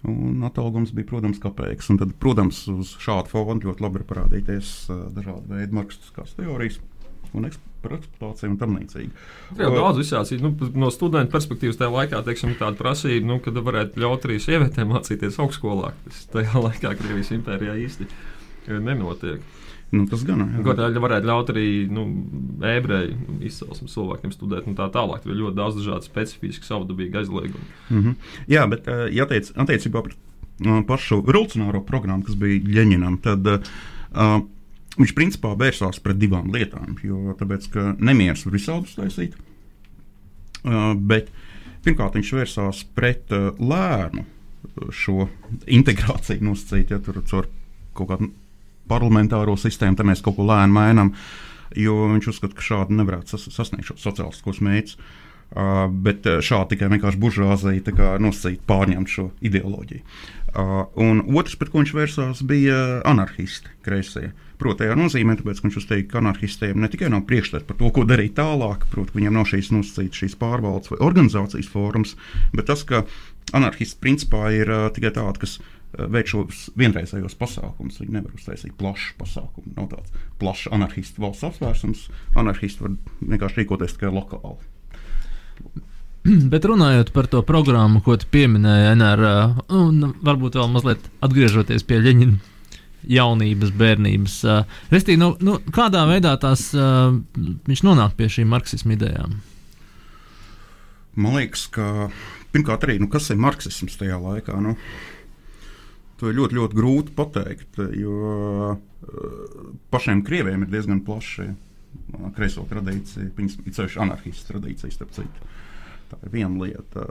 Un 0.07 0.43
atalgojums 0.45 0.93
bija, 0.95 1.07
protams. 1.09 1.41
Un 1.91 1.99
tad, 1.99 2.11
protams, 2.21 2.61
uz 2.71 2.93
šādu 3.01 3.31
fonu 3.31 3.67
ļoti 3.67 3.83
labi 3.83 3.99
var 3.99 4.09
parādīties 4.11 4.75
uh, 4.89 5.07
dažādi 5.15 5.55
veidi 5.55 5.79
marksistiskās 5.79 6.35
teorijas 6.39 6.79
un 7.37 7.49
par 7.85 7.97
eksploatāciju 7.99 8.51
un 8.53 8.59
tam 8.61 8.77
līdzīgi. 8.79 9.25
Jau 9.59 9.71
daudz 9.75 10.01
visādi, 10.01 10.39
nu, 10.41 10.53
no 10.77 10.91
studenta 10.93 11.31
perspektīvas 11.35 11.77
tajā 11.79 11.91
laikā, 11.93 12.21
teiksim, 12.25 12.55
tāda 12.59 12.79
prasība, 12.79 13.27
nu, 13.29 13.39
kad 13.43 13.59
varētu 13.67 14.01
ļaut 14.01 14.25
arī 14.27 14.39
sievietēm 14.41 14.93
mācīties 14.93 15.37
augstskolā. 15.43 15.93
Tas 16.07 16.23
tajā 16.33 16.61
laikā 16.67 16.95
Krievijas 17.01 17.33
impērijā 17.37 17.77
īsti 17.85 18.09
nenotiek. 18.81 19.43
Nu, 19.93 20.03
tas 20.09 20.23
gan 20.27 20.41
ir. 20.41 20.69
Arī 20.73 21.01
varētu 21.01 21.29
ļaut 21.29 21.51
arī 21.53 21.67
nu, 21.93 22.05
ebreju 22.65 23.37
izcelsmes 23.45 23.93
cilvēkiem 23.93 24.33
studēt, 24.33 24.65
un 24.69 24.77
tā 24.77 24.87
tālāk. 24.91 25.21
Tur 25.23 25.35
ir 25.35 25.43
ļoti 25.43 25.59
daudz 25.59 25.77
dažādu 25.79 26.09
specifisku, 26.09 26.65
savdabīgu 26.67 27.21
aizliegumu. 27.21 27.67
Mm 27.89 28.01
-hmm. 28.01 28.15
Jā, 28.51 28.65
bet 28.69 28.87
uh, 28.87 29.05
ja 29.13 29.27
teic, 29.29 29.51
attiecībā 29.55 30.01
par 30.01 30.11
uh, 30.15 30.81
pašu 30.87 31.21
revolucionāro 31.21 31.85
programmu, 31.85 32.25
kas 32.25 32.35
bija 32.35 32.59
Ļeņinam, 32.65 33.21
tad 33.21 33.47
uh, 33.47 34.41
viņš 34.99 35.15
principā 35.17 35.53
vērsās 35.59 35.99
pret 36.03 36.19
divām 36.21 36.51
lietām. 36.53 36.95
Jo 37.03 37.35
tāpēc, 37.39 37.67
nemieris 37.99 38.45
var 38.47 38.55
visādi 38.55 38.89
uztaisīt. 38.89 39.35
Uh, 40.65 40.93
bet 40.97 41.29
pirmkārt, 41.85 42.17
viņš 42.17 42.31
vērsās 42.39 42.85
pret 42.97 43.33
uh, 43.35 43.51
lēnu 43.59 44.23
uh, 44.23 44.87
šo 44.89 45.27
integrāciju 45.69 46.47
nosacīt, 46.47 46.95
ja 46.95 47.01
tur 47.03 47.21
caur 47.29 47.51
kaut 47.95 48.09
kādu 48.13 48.31
parlamentāro 48.89 49.53
sistēmu, 49.57 49.97
tad 49.97 50.09
mēs 50.09 50.23
kaut 50.25 50.39
ko 50.39 50.47
lēni 50.47 50.73
mainām. 50.73 51.13
Jo 51.75 52.05
viņš 52.13 52.31
uzskata, 52.31 52.55
ka 52.55 52.63
šādi 52.63 52.97
nevarētu 52.97 53.35
sas 53.35 53.47
sasniegt 53.53 53.89
šos 53.89 54.03
sociālistiskos 54.05 54.61
mērķus. 54.63 54.97
Uh, 54.97 55.21
bet 55.53 56.25
uh, 56.29 56.39
šādi 56.43 56.75
tikai 56.75 56.89
vienkārši 56.95 57.21
buržuāzija 57.21 58.15
nosacīt, 58.23 58.63
pārņemt 58.67 59.11
šo 59.11 59.29
ideoloģiju. 59.45 60.01
Uh, 60.55 60.87
un 61.03 61.19
otrs, 61.35 61.57
pret 61.59 61.71
ko 61.71 61.81
viņš 61.81 61.93
vērsās, 61.95 62.41
bija 62.47 63.01
anarchisti, 63.07 63.73
kreisie. 63.83 64.29
Proti, 64.55 64.85
tajā 64.85 64.95
nozīmē, 64.95 65.35
tāpēc, 65.35 65.59
ka 65.59 65.67
viņš 65.67 65.77
uzteica, 65.81 66.07
ka 66.13 66.21
anarchistiem 66.21 66.79
ne 66.79 66.87
tikai 66.91 67.09
nav 67.11 67.25
priekšstats 67.27 67.67
par 67.67 67.75
to, 67.75 67.89
ko 67.91 68.05
darīt 68.07 68.37
tālāk, 68.37 68.85
proti, 68.91 69.17
viņiem 69.17 69.35
nav 69.35 69.49
šīs 69.51 69.73
nosacītas 69.75 70.21
šīs 70.21 70.37
pārvaldes 70.39 70.93
vai 70.93 71.01
organizācijas 71.03 71.67
formas, 71.71 72.15
bet 72.55 72.69
tas, 72.71 72.85
ka 72.87 73.03
anarchists 73.51 73.99
principā 73.99 74.47
ir 74.55 74.71
uh, 74.71 74.85
tikai 74.95 75.11
tāds, 75.17 75.41
kas 75.43 75.57
uh, 75.59 76.07
veic 76.11 76.31
šos 76.31 76.69
vienreizējos 76.79 77.35
pasākumus. 77.39 77.99
Viņi 77.99 78.15
nevar 78.15 78.35
uztaisīt 78.37 78.77
plašu 78.79 79.15
pasākumu. 79.19 79.75
Nav 79.75 79.91
tāds 79.91 80.15
plašs 80.39 80.71
anarchistu 80.75 81.23
valsts 81.25 81.49
apsvērsums. 81.49 82.07
Anarchisti 82.39 82.85
var 82.85 82.95
vienkārši 83.21 83.61
rīkoties 83.61 83.97
tikai 83.97 84.15
lokāli. 84.15 84.74
Bet 86.51 86.65
runājot 86.65 87.11
par 87.13 87.27
to 87.29 87.41
programmu, 87.45 88.01
ko 88.05 88.17
tu 88.17 88.27
pieminēji, 88.33 88.95
NRA, 88.97 89.37
un 89.77 90.11
varbūt 90.25 90.57
vēl 90.57 90.71
mazliet 90.73 91.09
atgriežoties 91.25 91.85
pie 91.85 91.99
Leņķina 92.01 92.53
jaunības, 93.05 93.73
bērnības. 93.77 94.37
Uh, 94.49 94.79
Restīvi, 94.93 95.19
nu, 95.21 95.33
nu, 95.45 95.59
kādā 95.73 96.05
veidā 96.09 96.33
tās, 96.41 96.71
uh, 96.73 97.13
viņš 97.69 97.83
nonāk 97.85 98.15
pie 98.17 98.29
šīm 98.37 98.49
marksismu 98.49 98.95
idejām? 98.95 99.35
Man 101.15 101.37
liekas, 101.37 101.67
ka 101.71 102.09
pirmkārt 102.55 102.87
arī, 102.87 102.97
nu, 103.03 103.09
kas 103.11 103.29
ir 103.29 103.37
marksisms 103.39 103.99
tajā 103.99 104.17
laikā? 104.19 104.57
Nu, 104.63 104.73
to 106.19 106.31
ir 106.31 106.39
ļoti, 106.39 106.57
ļoti 106.57 106.79
grūti 106.79 107.13
pateikt, 107.15 107.83
jo 107.99 108.17
uh, 108.73 109.69
pašiem 109.93 110.25
krieviem 110.25 110.65
ir 110.65 110.73
diezgan 110.73 111.05
plaši 111.05 111.51
uh, 111.51 111.55
kreiso 112.35 112.65
tradīcija, 112.69 113.31
ceļš 113.75 113.99
anarchistu 114.03 114.53
tradīcijas, 114.53 114.97
starp 114.97 115.13
citu. 115.15 115.51
Tā 116.11 116.19
ir 116.21 116.33
viena 116.35 116.61
lieta. 116.61 117.05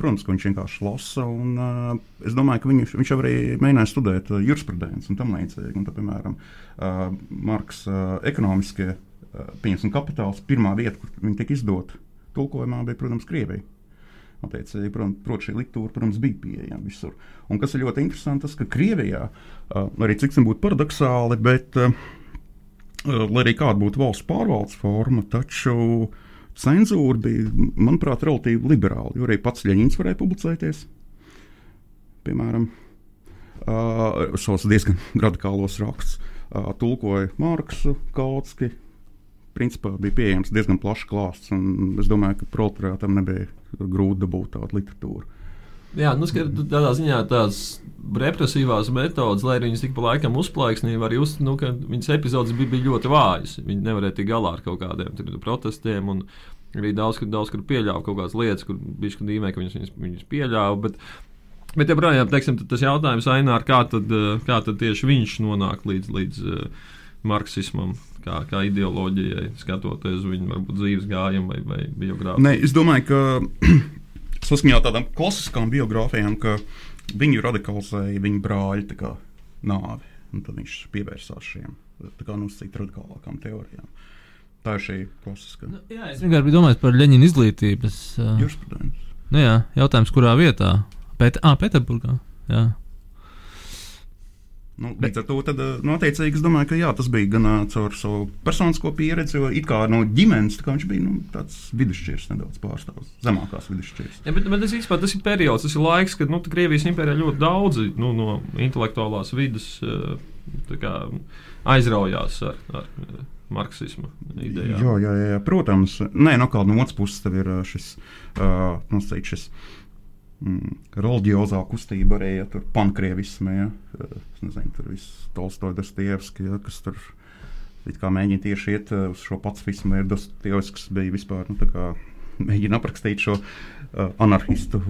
Protams, 0.00 0.24
ka 0.26 0.32
viņš 0.32 0.46
vienkārši 0.48 0.82
lasa. 0.82 1.24
Un, 1.28 1.52
uh, 1.54 2.24
es 2.26 2.34
domāju, 2.34 2.64
ka 2.64 2.70
viņš, 2.72 2.94
viņš 2.98 3.12
arī 3.14 3.34
mēģināja 3.62 3.90
studēt 3.90 4.32
jurisprudenci 4.34 5.12
un 5.12 5.18
tam 5.20 5.36
līdzīgi. 5.36 5.76
Un, 5.78 5.84
tad, 5.86 5.94
piemēram, 5.98 6.34
uh, 6.34 7.04
Marks 7.30 7.84
uh, 7.86 8.16
ekonomiskie 8.26 8.88
uh, 8.94 9.52
pieņemsim 9.62 9.92
kapitāls, 9.94 10.42
pirmā 10.48 10.74
vieta, 10.78 10.96
kur 10.98 11.12
viņi 11.22 11.38
tika 11.38 11.54
izdota 11.54 12.00
tulkojumā, 12.34 12.82
bija, 12.88 12.98
protams, 12.98 13.28
Krievija. 13.28 13.62
Attiecīgi, 14.42 14.90
protams, 14.90 15.20
prot, 15.22 15.44
šī 15.46 15.54
literatūra, 15.54 15.92
protams, 15.94 16.18
bija 16.22 16.40
pieejama 16.42 16.82
visur. 16.88 17.14
Un 17.52 17.62
kas 17.62 17.76
ir 17.76 17.84
ļoti 17.84 18.02
interesanti, 18.02 18.48
tas, 18.48 18.58
ka 18.58 18.66
Krievijā, 18.66 19.28
uh, 19.30 19.86
arī 20.02 20.18
cik 20.18 20.34
tas 20.34 20.42
būtu 20.48 20.62
paradoxāli, 20.64 21.38
bet, 21.38 21.78
uh, 21.78 21.94
lai 23.06 23.42
arī 23.44 23.54
kāda 23.58 23.78
būtu 23.80 24.02
valsts 24.02 24.26
pārvaldes 24.28 24.76
forma, 24.78 25.24
taču 25.30 26.10
cenzūra 26.58 27.18
bija, 27.22 27.48
manuprāt, 27.76 28.24
relatīvi 28.26 28.74
liberāla. 28.74 29.14
Jo 29.16 29.26
arī 29.26 29.38
pats 29.42 29.66
Ļeņņņins 29.66 29.98
varēja 29.98 30.20
publicēties. 30.20 30.84
Piemēram, 32.26 32.68
uh, 33.66 34.36
savus 34.38 34.68
diezgan 34.70 35.00
radikālos 35.24 35.80
rakstus. 35.82 36.20
Uh, 36.52 36.70
tulkoja 36.76 37.32
Marksu, 37.40 37.96
Kautski. 38.16 38.70
Principā 39.56 39.92
bija 40.00 40.16
pieejams 40.16 40.52
diezgan 40.52 40.78
plašs 40.80 41.04
klāsts, 41.08 41.50
un 41.52 41.98
es 42.00 42.08
domāju, 42.08 42.38
ka 42.40 42.52
proletariātam 42.54 43.18
nebija 43.18 43.48
grūti 43.76 44.22
dabūt 44.22 44.54
tādu 44.54 44.78
literatūru. 44.78 45.26
Jā, 45.98 46.14
nu, 46.16 46.28
skat, 46.28 46.52
tādā 46.70 46.92
ziņā 46.96 47.18
tās 47.28 47.62
represīvās 48.18 48.88
metodas, 48.94 49.44
lai 49.46 49.58
arī 49.58 49.70
viņas 49.70 49.84
tik 49.84 49.92
pa 49.96 50.06
laikam 50.06 50.36
uzplaiksnīja, 50.40 51.00
var 51.00 51.14
just, 51.14 51.42
nu, 51.44 51.54
ka 51.60 51.70
viņas 51.76 52.14
epizodes 52.16 52.54
bija, 52.56 52.70
bija 52.72 52.88
ļoti 52.88 53.10
vājas. 53.12 53.58
Viņi 53.62 53.84
nevarēja 53.86 54.16
tikt 54.18 54.30
galā 54.32 54.56
ar 54.56 54.64
kaut 54.64 54.80
kādiem 54.82 55.12
tur, 55.18 55.28
protestiem. 55.42 56.08
Un, 56.12 56.24
arī 56.76 56.94
daudz, 56.96 57.20
kur, 57.20 57.28
daudz, 57.32 57.52
kur 57.52 57.64
pieļāva 57.68 58.02
kaut 58.04 58.18
kādas 58.18 58.36
lietas, 58.38 58.64
kur 58.68 58.78
bija 58.80 59.14
šķiet, 59.14 59.44
ka 59.52 59.60
viņas, 59.60 59.76
viņas, 59.78 59.92
viņas 60.06 60.26
pieļāva. 60.32 60.80
Bet, 60.86 60.98
bet 61.76 61.92
joprojām, 61.92 62.32
teiksim, 62.32 62.58
tas 62.70 62.84
jautājums 62.84 63.28
Ainār, 63.30 63.66
kā 63.68 63.82
tad, 63.92 64.08
eh, 64.08 64.40
kā 64.48 64.62
tad 64.64 64.80
tieši 64.80 65.08
viņš 65.10 65.38
nonāk 65.44 65.86
līdz, 65.88 66.12
līdz 66.16 66.42
uh, 66.48 66.90
marksismam, 67.28 67.94
kā, 68.24 68.42
kā 68.50 68.64
ideoloģijai, 68.68 69.52
skatoties 69.60 70.22
uz 70.22 70.28
viņu 70.28 70.48
varbūt, 70.50 70.78
dzīves 70.80 71.08
gājumu 71.10 71.52
vai, 71.52 71.60
vai 71.66 71.82
biogrāfiju. 71.86 72.44
Nē, 72.48 72.56
es 72.64 72.74
domāju, 72.74 73.08
ka 73.10 73.20
saskaņā 74.48 74.78
ar 74.78 74.84
tādām 74.86 75.06
klasiskām 75.16 75.70
biogrāfijām, 75.72 76.36
ka 76.42 76.58
viņu 77.18 77.44
radikalizēja 77.44 78.22
viņa 78.22 78.42
brāļa 78.44 79.14
nāve. 79.62 80.02
un 80.32 80.42
Tad 80.42 80.56
viņš 80.56 80.76
pievērsās 80.92 81.44
šiem 81.44 81.76
nosacīt 82.02 82.76
radikālākām 82.76 83.38
teorijām. 83.42 83.86
Tā 84.62 84.76
ir 84.78 84.82
šī 84.82 84.96
klasiskā 85.24 85.68
Nu, 85.70 85.80
jā, 85.90 86.10
es 86.12 86.22
vienkārši 86.22 86.54
domājis 86.54 86.80
par 86.82 86.94
Leņķina 86.94 87.26
izglītības. 87.26 87.96
Uh, 88.18 88.36
jurisprudence. 88.42 89.08
nu, 89.30 89.38
jā, 89.42 89.54
jautājums, 89.78 90.12
kurā 90.14 90.36
vietā? 90.38 90.84
Pēt, 91.18 91.38
ah, 91.42 91.56
Pēterburgā. 91.58 92.18
Jā. 92.50 92.72
Nu, 94.80 94.94
līdz 94.96 95.20
ar 95.20 95.24
to, 95.28 95.34
tad, 95.44 95.58
nu, 95.84 95.92
attiecīgi, 95.98 96.38
es 96.38 96.42
domāju, 96.42 96.70
ka 96.70 96.76
jā, 96.80 96.88
tas 96.96 97.08
bija 97.12 97.28
gan 97.34 97.44
uh, 97.44 97.56
caur 97.70 97.92
savu 97.96 98.22
personisko 98.46 98.94
pieredzi, 98.96 99.36
jo 99.36 99.50
it 99.52 99.66
kā 99.68 99.82
no 99.92 100.00
ģimenes 100.16 100.56
kā 100.64 100.72
viņš 100.72 100.86
bija 100.88 101.04
nu, 101.04 101.18
tāds 101.34 101.58
vidusšķirs, 101.76 102.30
nedaudz 102.32 102.56
pārstāvs, 102.62 103.10
zemākās 103.22 103.68
vidusšķirs. 103.68 104.22
Ja, 104.24 104.32
bet, 104.32 104.48
bet 104.48 104.64
tas, 104.64 104.72
īstenībā, 104.72 104.98
tas 105.04 105.14
ir 105.18 105.22
periods, 105.26 105.66
tas 105.66 105.76
ir 105.76 105.84
laiks, 105.84 106.16
kad 106.16 106.32
nu, 106.32 106.40
Krievijas 106.52 106.88
impērijā 106.88 107.20
ļoti 107.20 107.42
daudzi 107.42 107.86
nu, 108.00 108.14
no 108.16 108.38
intelektuālās 108.56 109.34
vidas 109.36 109.68
uh, 109.84 110.16
tā 110.70 110.80
kā, 110.80 110.94
aizraujās 111.76 112.40
ar, 112.48 112.58
ar 112.72 112.88
uh, 113.04 113.22
marksismu 113.52 114.08
idejām. 114.40 114.80
Jā, 114.80 114.96
jā, 115.04 115.12
jā, 115.34 115.40
protams. 115.44 115.98
Nē, 116.12 116.38
no 116.40 116.48
kāda 116.52 116.72
no 116.72 116.80
otras 116.80 116.96
puses 116.96 117.20
tev 117.24 117.36
ir 117.42 117.52
uh, 117.58 117.62
šis, 117.68 117.92
uh, 118.40 118.80
nosacīt, 118.92 119.34
šis 119.34 119.48
mm, 120.42 120.76
reliģiozā 120.98 121.62
kustība 121.70 122.18
arī 122.18 122.32
ja, 122.40 122.46
tur 122.50 122.64
pankrievismē. 122.74 123.56
Ja, 123.56 123.68
es 124.02 124.44
nezinu, 124.44 124.72
tur 124.76 124.90
viss 124.92 125.26
Tolstoja 125.36 125.76
Dostoevski, 125.78 126.48
ja, 126.50 126.58
kas 126.62 126.82
tur 126.84 126.98
mēģina 127.86 128.42
tieši 128.42 128.76
iet 128.76 128.92
uh, 128.94 129.08
uz 129.14 129.24
šo 129.24 129.38
pacifismu. 129.42 130.00
Ir 130.00 130.10
Dostoevskis 130.10 130.90
bija 130.94 131.14
vispār, 131.14 131.48
nu, 131.50 131.58
tā 131.60 131.70
kā 131.70 131.92
mēģina 132.42 132.78
aprakstīt 132.78 133.24
šo 133.24 133.38
uh, 133.38 134.12
anarchistu. 134.22 134.82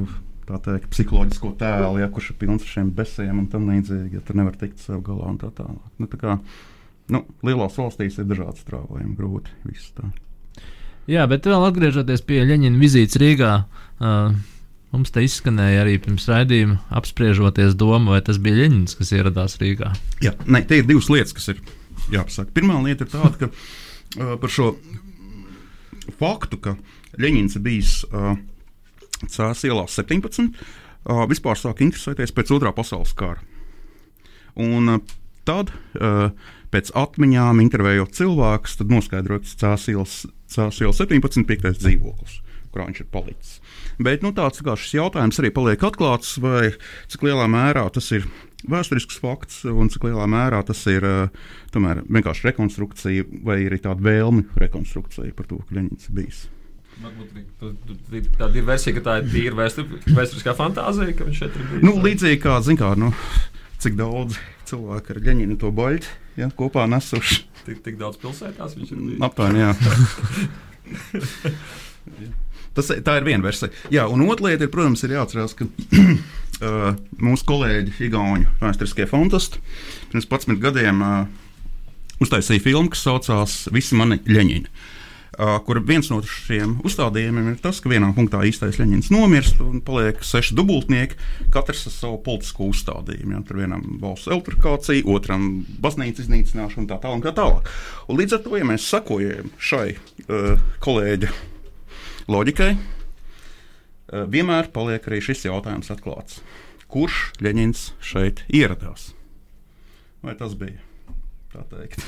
Tā 0.43 0.59
teikt, 0.59 0.89
psiholoģisko 0.91 1.53
tēlu, 1.61 2.01
ja, 2.03 2.11
kurš 2.11 2.33
ir 2.33 2.41
pilns 2.41 2.65
ar 2.65 2.71
šiem 2.73 2.89
besēm 2.97 3.45
un 3.45 3.47
tam 3.51 3.69
līdzīgi, 3.71 4.17
ja 4.19 4.23
tur 4.27 4.41
nevar 4.41 4.57
tikt 4.59 4.83
sev 4.83 4.99
galā 5.07 5.31
un 5.31 5.39
tā 5.39 5.53
tālāk. 5.55 5.85
Nu, 6.03 6.09
tā 6.11 6.19
kā, 6.19 6.35
nu, 7.15 7.23
lielās 7.47 7.79
valstīs 7.79 8.19
ir 8.19 8.27
dažādi 8.27 8.59
strāvojumi, 8.59 9.15
grūti 9.17 9.55
viss 9.69 9.95
tā. 9.95 10.11
Jā, 11.11 11.29
bet 11.31 11.47
vēl 11.47 11.69
atgriežoties 11.69 12.27
pie 12.27 12.43
Leņķina 12.47 12.79
vizītes 12.79 13.19
Rīgā, 13.23 13.53
uh, 14.03 14.35
mums 14.93 15.13
te 15.13 15.25
izskanēja 15.25 15.85
arī 15.85 15.97
pirms 16.03 16.29
raidījuma 16.31 16.79
apspriežoties 17.01 17.77
domu, 17.81 18.13
vai 18.15 18.21
tas 18.25 18.41
bija 18.43 18.63
Leņķins, 18.63 18.97
kas 18.99 19.13
ieradās 19.17 19.57
Rīgā. 19.61 19.93
Jā, 20.25 20.35
ne, 20.47 20.63
te 20.69 20.81
ir 20.81 20.89
divas 20.89 21.09
lietas, 21.13 21.35
kas 21.37 21.53
ir 21.55 21.63
jāpasaka. 22.13 22.53
Pirmā 22.55 22.79
lieta 22.85 23.07
ir 23.07 23.13
tāda, 23.13 23.33
ka 23.41 23.51
uh, 23.51 24.35
par 24.43 24.53
šo 24.53 24.73
faktu, 26.21 26.61
ka 26.63 26.77
Leņķins 27.21 27.59
ir 27.59 27.65
bijis 27.65 27.95
uh, 28.11 28.35
Cēlā 29.23 29.55
ielā 29.69 29.87
17, 29.89 30.51
uh, 30.51 31.25
vispār 31.31 31.59
sāk 31.59 31.83
interesēties 31.85 32.35
pēc 32.35 32.53
otrā 32.57 32.73
pasaules 32.75 33.15
kara. 33.17 33.41
Un 34.61 34.97
uh, 34.97 35.15
tad, 35.49 35.73
uh, 35.97 36.33
pēc 36.73 36.93
atmiņām, 36.99 37.63
intervējot 37.65 38.17
cilvēkus, 38.19 38.79
tad 38.81 38.93
noskaidrots 38.93 39.57
Cēlā 39.61 39.79
iela 39.89 40.97
17, 40.99 41.47
5. 41.49 41.73
dzīvoklis, 41.81 42.41
kurā 42.75 42.89
viņš 42.91 43.05
ir 43.05 43.13
palicis. 43.15 43.62
Bet 44.01 44.25
nu, 44.25 44.33
tāds 44.37 44.63
kā 44.65 44.77
šis 44.79 44.97
jautājums 44.97 45.39
arī 45.43 45.51
paliek 45.55 45.85
atklāts, 45.85 46.37
vai 46.41 46.73
cik 47.13 47.27
lielā 47.27 47.49
mērā 47.51 47.85
tas 47.93 48.09
ir 48.17 48.27
vēsturisks 48.71 49.19
fakts, 49.21 49.63
un 49.69 49.91
cik 49.93 50.07
lielā 50.09 50.27
mērā 50.31 50.63
tas 50.67 50.81
ir 50.91 51.05
uh, 51.07 51.45
tomēr 51.75 52.03
vienkārši 52.07 52.49
rekonstrukcija, 52.51 53.27
vai 53.45 53.63
arī 53.67 53.81
tāda 53.83 54.05
vēlme 54.07 54.47
rekonstrukcija 54.63 55.35
par 55.37 55.49
to, 55.51 55.61
ka 55.67 55.79
Leņķins 55.79 56.09
ir 56.09 56.19
bijis. 56.19 56.43
Varbūt 57.03 58.37
tāda 58.39 58.53
ir 58.61 58.67
versija, 58.69 58.95
ka 58.99 59.05
tā 59.07 59.19
ir 59.23 59.31
tīra 59.33 59.55
vēsturiskā 59.59 60.55
fantāzija, 60.59 61.17
ka 61.19 61.27
viņš 61.27 61.41
šeit 61.41 61.57
ir 61.57 61.69
bijis. 61.71 61.87
Nu, 61.87 61.97
līdzīgi 62.05 62.43
kā, 62.45 62.59
kā 62.79 62.93
nu, 63.01 63.11
cik 63.83 63.97
daudz 63.99 64.39
cilvēku 64.71 65.17
ar 65.17 65.23
ģeņģinu 65.27 65.59
to 65.59 65.73
baļķi 65.75 66.15
ja, 66.43 66.53
kopā 66.57 66.87
nesuši. 66.93 67.43
Tik, 67.67 67.83
tik 67.83 67.99
daudz 67.99 68.21
pilsētās 68.23 68.79
viņš 68.79 68.95
ir 68.95 69.03
bijis. 69.09 69.21
Aptuveni, 69.27 69.59
jā. 69.65 69.71
Tas, 72.77 72.89
tā 73.05 73.19
ir 73.19 73.27
viena 73.27 73.45
versija. 73.45 73.73
Jā, 73.93 74.07
un 74.09 74.25
otra 74.29 74.49
lieta, 74.49 74.67
ir, 74.67 74.73
protams, 74.73 75.03
ir 75.05 75.17
jāatcerās, 75.17 75.55
ka 75.59 75.67
uh, 75.99 76.89
mūsu 77.21 77.49
kolēģi, 77.49 77.99
Igaunijas 78.09 78.63
vēsturiskie 78.63 79.09
fantastiski, 79.11 79.61
pirms 80.13 80.29
11 80.31 80.63
gadiem 80.63 81.05
uh, 81.05 81.21
uztaisīja 82.23 82.65
filmu, 82.65 82.93
kas 82.93 83.05
saucās 83.07 83.61
Visi 83.75 83.99
mani 83.99 84.23
ļeņķini. 84.25 84.73
Uh, 85.33 85.55
kur 85.65 85.79
viens 85.81 86.11
no 86.13 86.19
šiem 86.29 86.75
uzstādījumiem 86.85 87.55
ir 87.55 87.61
tas, 87.65 87.79
ka 87.81 87.89
vienā 87.89 88.11
punktā 88.13 88.43
īstais 88.45 88.77
Leņķins 88.77 89.09
nomirst 89.15 89.63
un 89.65 89.81
paliek 89.85 90.21
seši 90.29 90.53
dubultnieki, 90.59 91.17
katrs 91.55 91.87
ar 91.89 91.95
savu 91.95 92.19
politisko 92.27 92.69
uzstādījumu. 92.69 93.39
Ja? 93.39 93.45
Tur 93.49 93.63
vienam 93.63 93.87
valsts 94.03 94.29
elektrifikācija, 94.29 95.07
otram 95.09 95.65
baznīcas 95.81 96.27
iznīcināšana 96.27 96.85
un 96.85 96.91
tā 96.91 97.01
tālāk. 97.01 97.33
Tā. 97.33 97.49
Un 98.13 98.21
līdz 98.21 98.37
ar 98.37 98.45
to, 98.45 98.59
ja 98.61 98.69
mēs 98.69 98.91
sakojam 98.93 99.49
šai 99.57 99.87
uh, 99.97 100.61
kolēģa 100.85 101.33
loģikai, 102.31 102.73
vienmēr 104.33 104.69
paliek 104.75 105.07
arī 105.09 105.23
šis 105.25 105.47
jautājums 105.49 105.91
atklāts. 105.95 106.43
Kurš 106.93 107.31
Leņķins 107.41 107.87
šeit 108.05 108.45
ieradās? 108.53 109.13
Vai 110.23 110.37
tas 110.39 110.53
bija 110.59 111.65
teikt? 111.71 112.05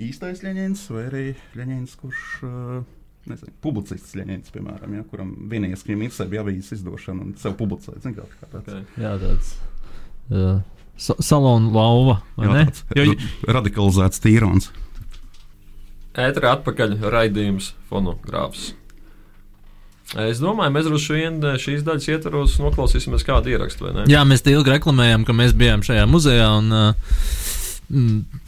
īstais 0.00 0.42
Leņķins 0.44 0.84
vai 0.92 1.06
arī 1.08 1.24
Leņķins, 1.58 1.96
kurš 2.00 2.20
nezinu, 3.30 3.56
publicists 3.64 4.16
Leņķins, 4.18 4.52
piemēram, 4.54 4.96
ja, 4.98 5.06
kuram 5.10 5.32
vienīgais, 5.50 5.84
ka 5.84 5.92
viņam 5.92 6.06
ir 6.06 6.14
sevi 6.16 6.40
avīzes 6.40 6.78
izdošana 6.78 7.24
un 7.24 7.34
sev 7.40 7.56
publicēt. 7.60 8.00
Zin, 8.04 8.16
kā, 8.16 8.26
kā 8.40 8.50
tāds. 8.52 8.72
Okay. 8.74 9.04
Jā, 9.04 9.14
tāds. 9.22 9.52
Uh, 10.28 10.58
sa 11.00 11.16
salona 11.24 11.72
lauva. 11.74 12.20
Jā, 12.40 12.56
tāds 12.58 12.84
jo, 12.98 13.14
radikalizēts 13.48 14.22
tīrons. 14.24 14.72
Ētrā 16.20 16.54
atpakaļ 16.58 16.98
raidījums 17.10 17.72
fonogrāfs. 17.90 18.72
Es 20.12 20.38
domāju, 20.38 20.70
mēs 20.74 20.86
droši 20.86 21.16
vien 21.16 21.38
šīs 21.58 21.82
daļas 21.86 22.08
ietvaros 22.12 22.58
noklausīsimies 22.60 23.24
kādu 23.26 23.54
ierakstu. 23.54 23.88
Jā, 24.10 24.20
mēs 24.28 24.44
te 24.44 24.52
ilgi 24.52 24.74
reklamējam, 24.74 25.24
ka 25.26 25.34
mēs 25.36 25.56
bijām 25.58 25.82
šajā 25.86 26.04
muzejā. 26.10 26.48
Un, 26.60 26.68
uh, 26.70 28.42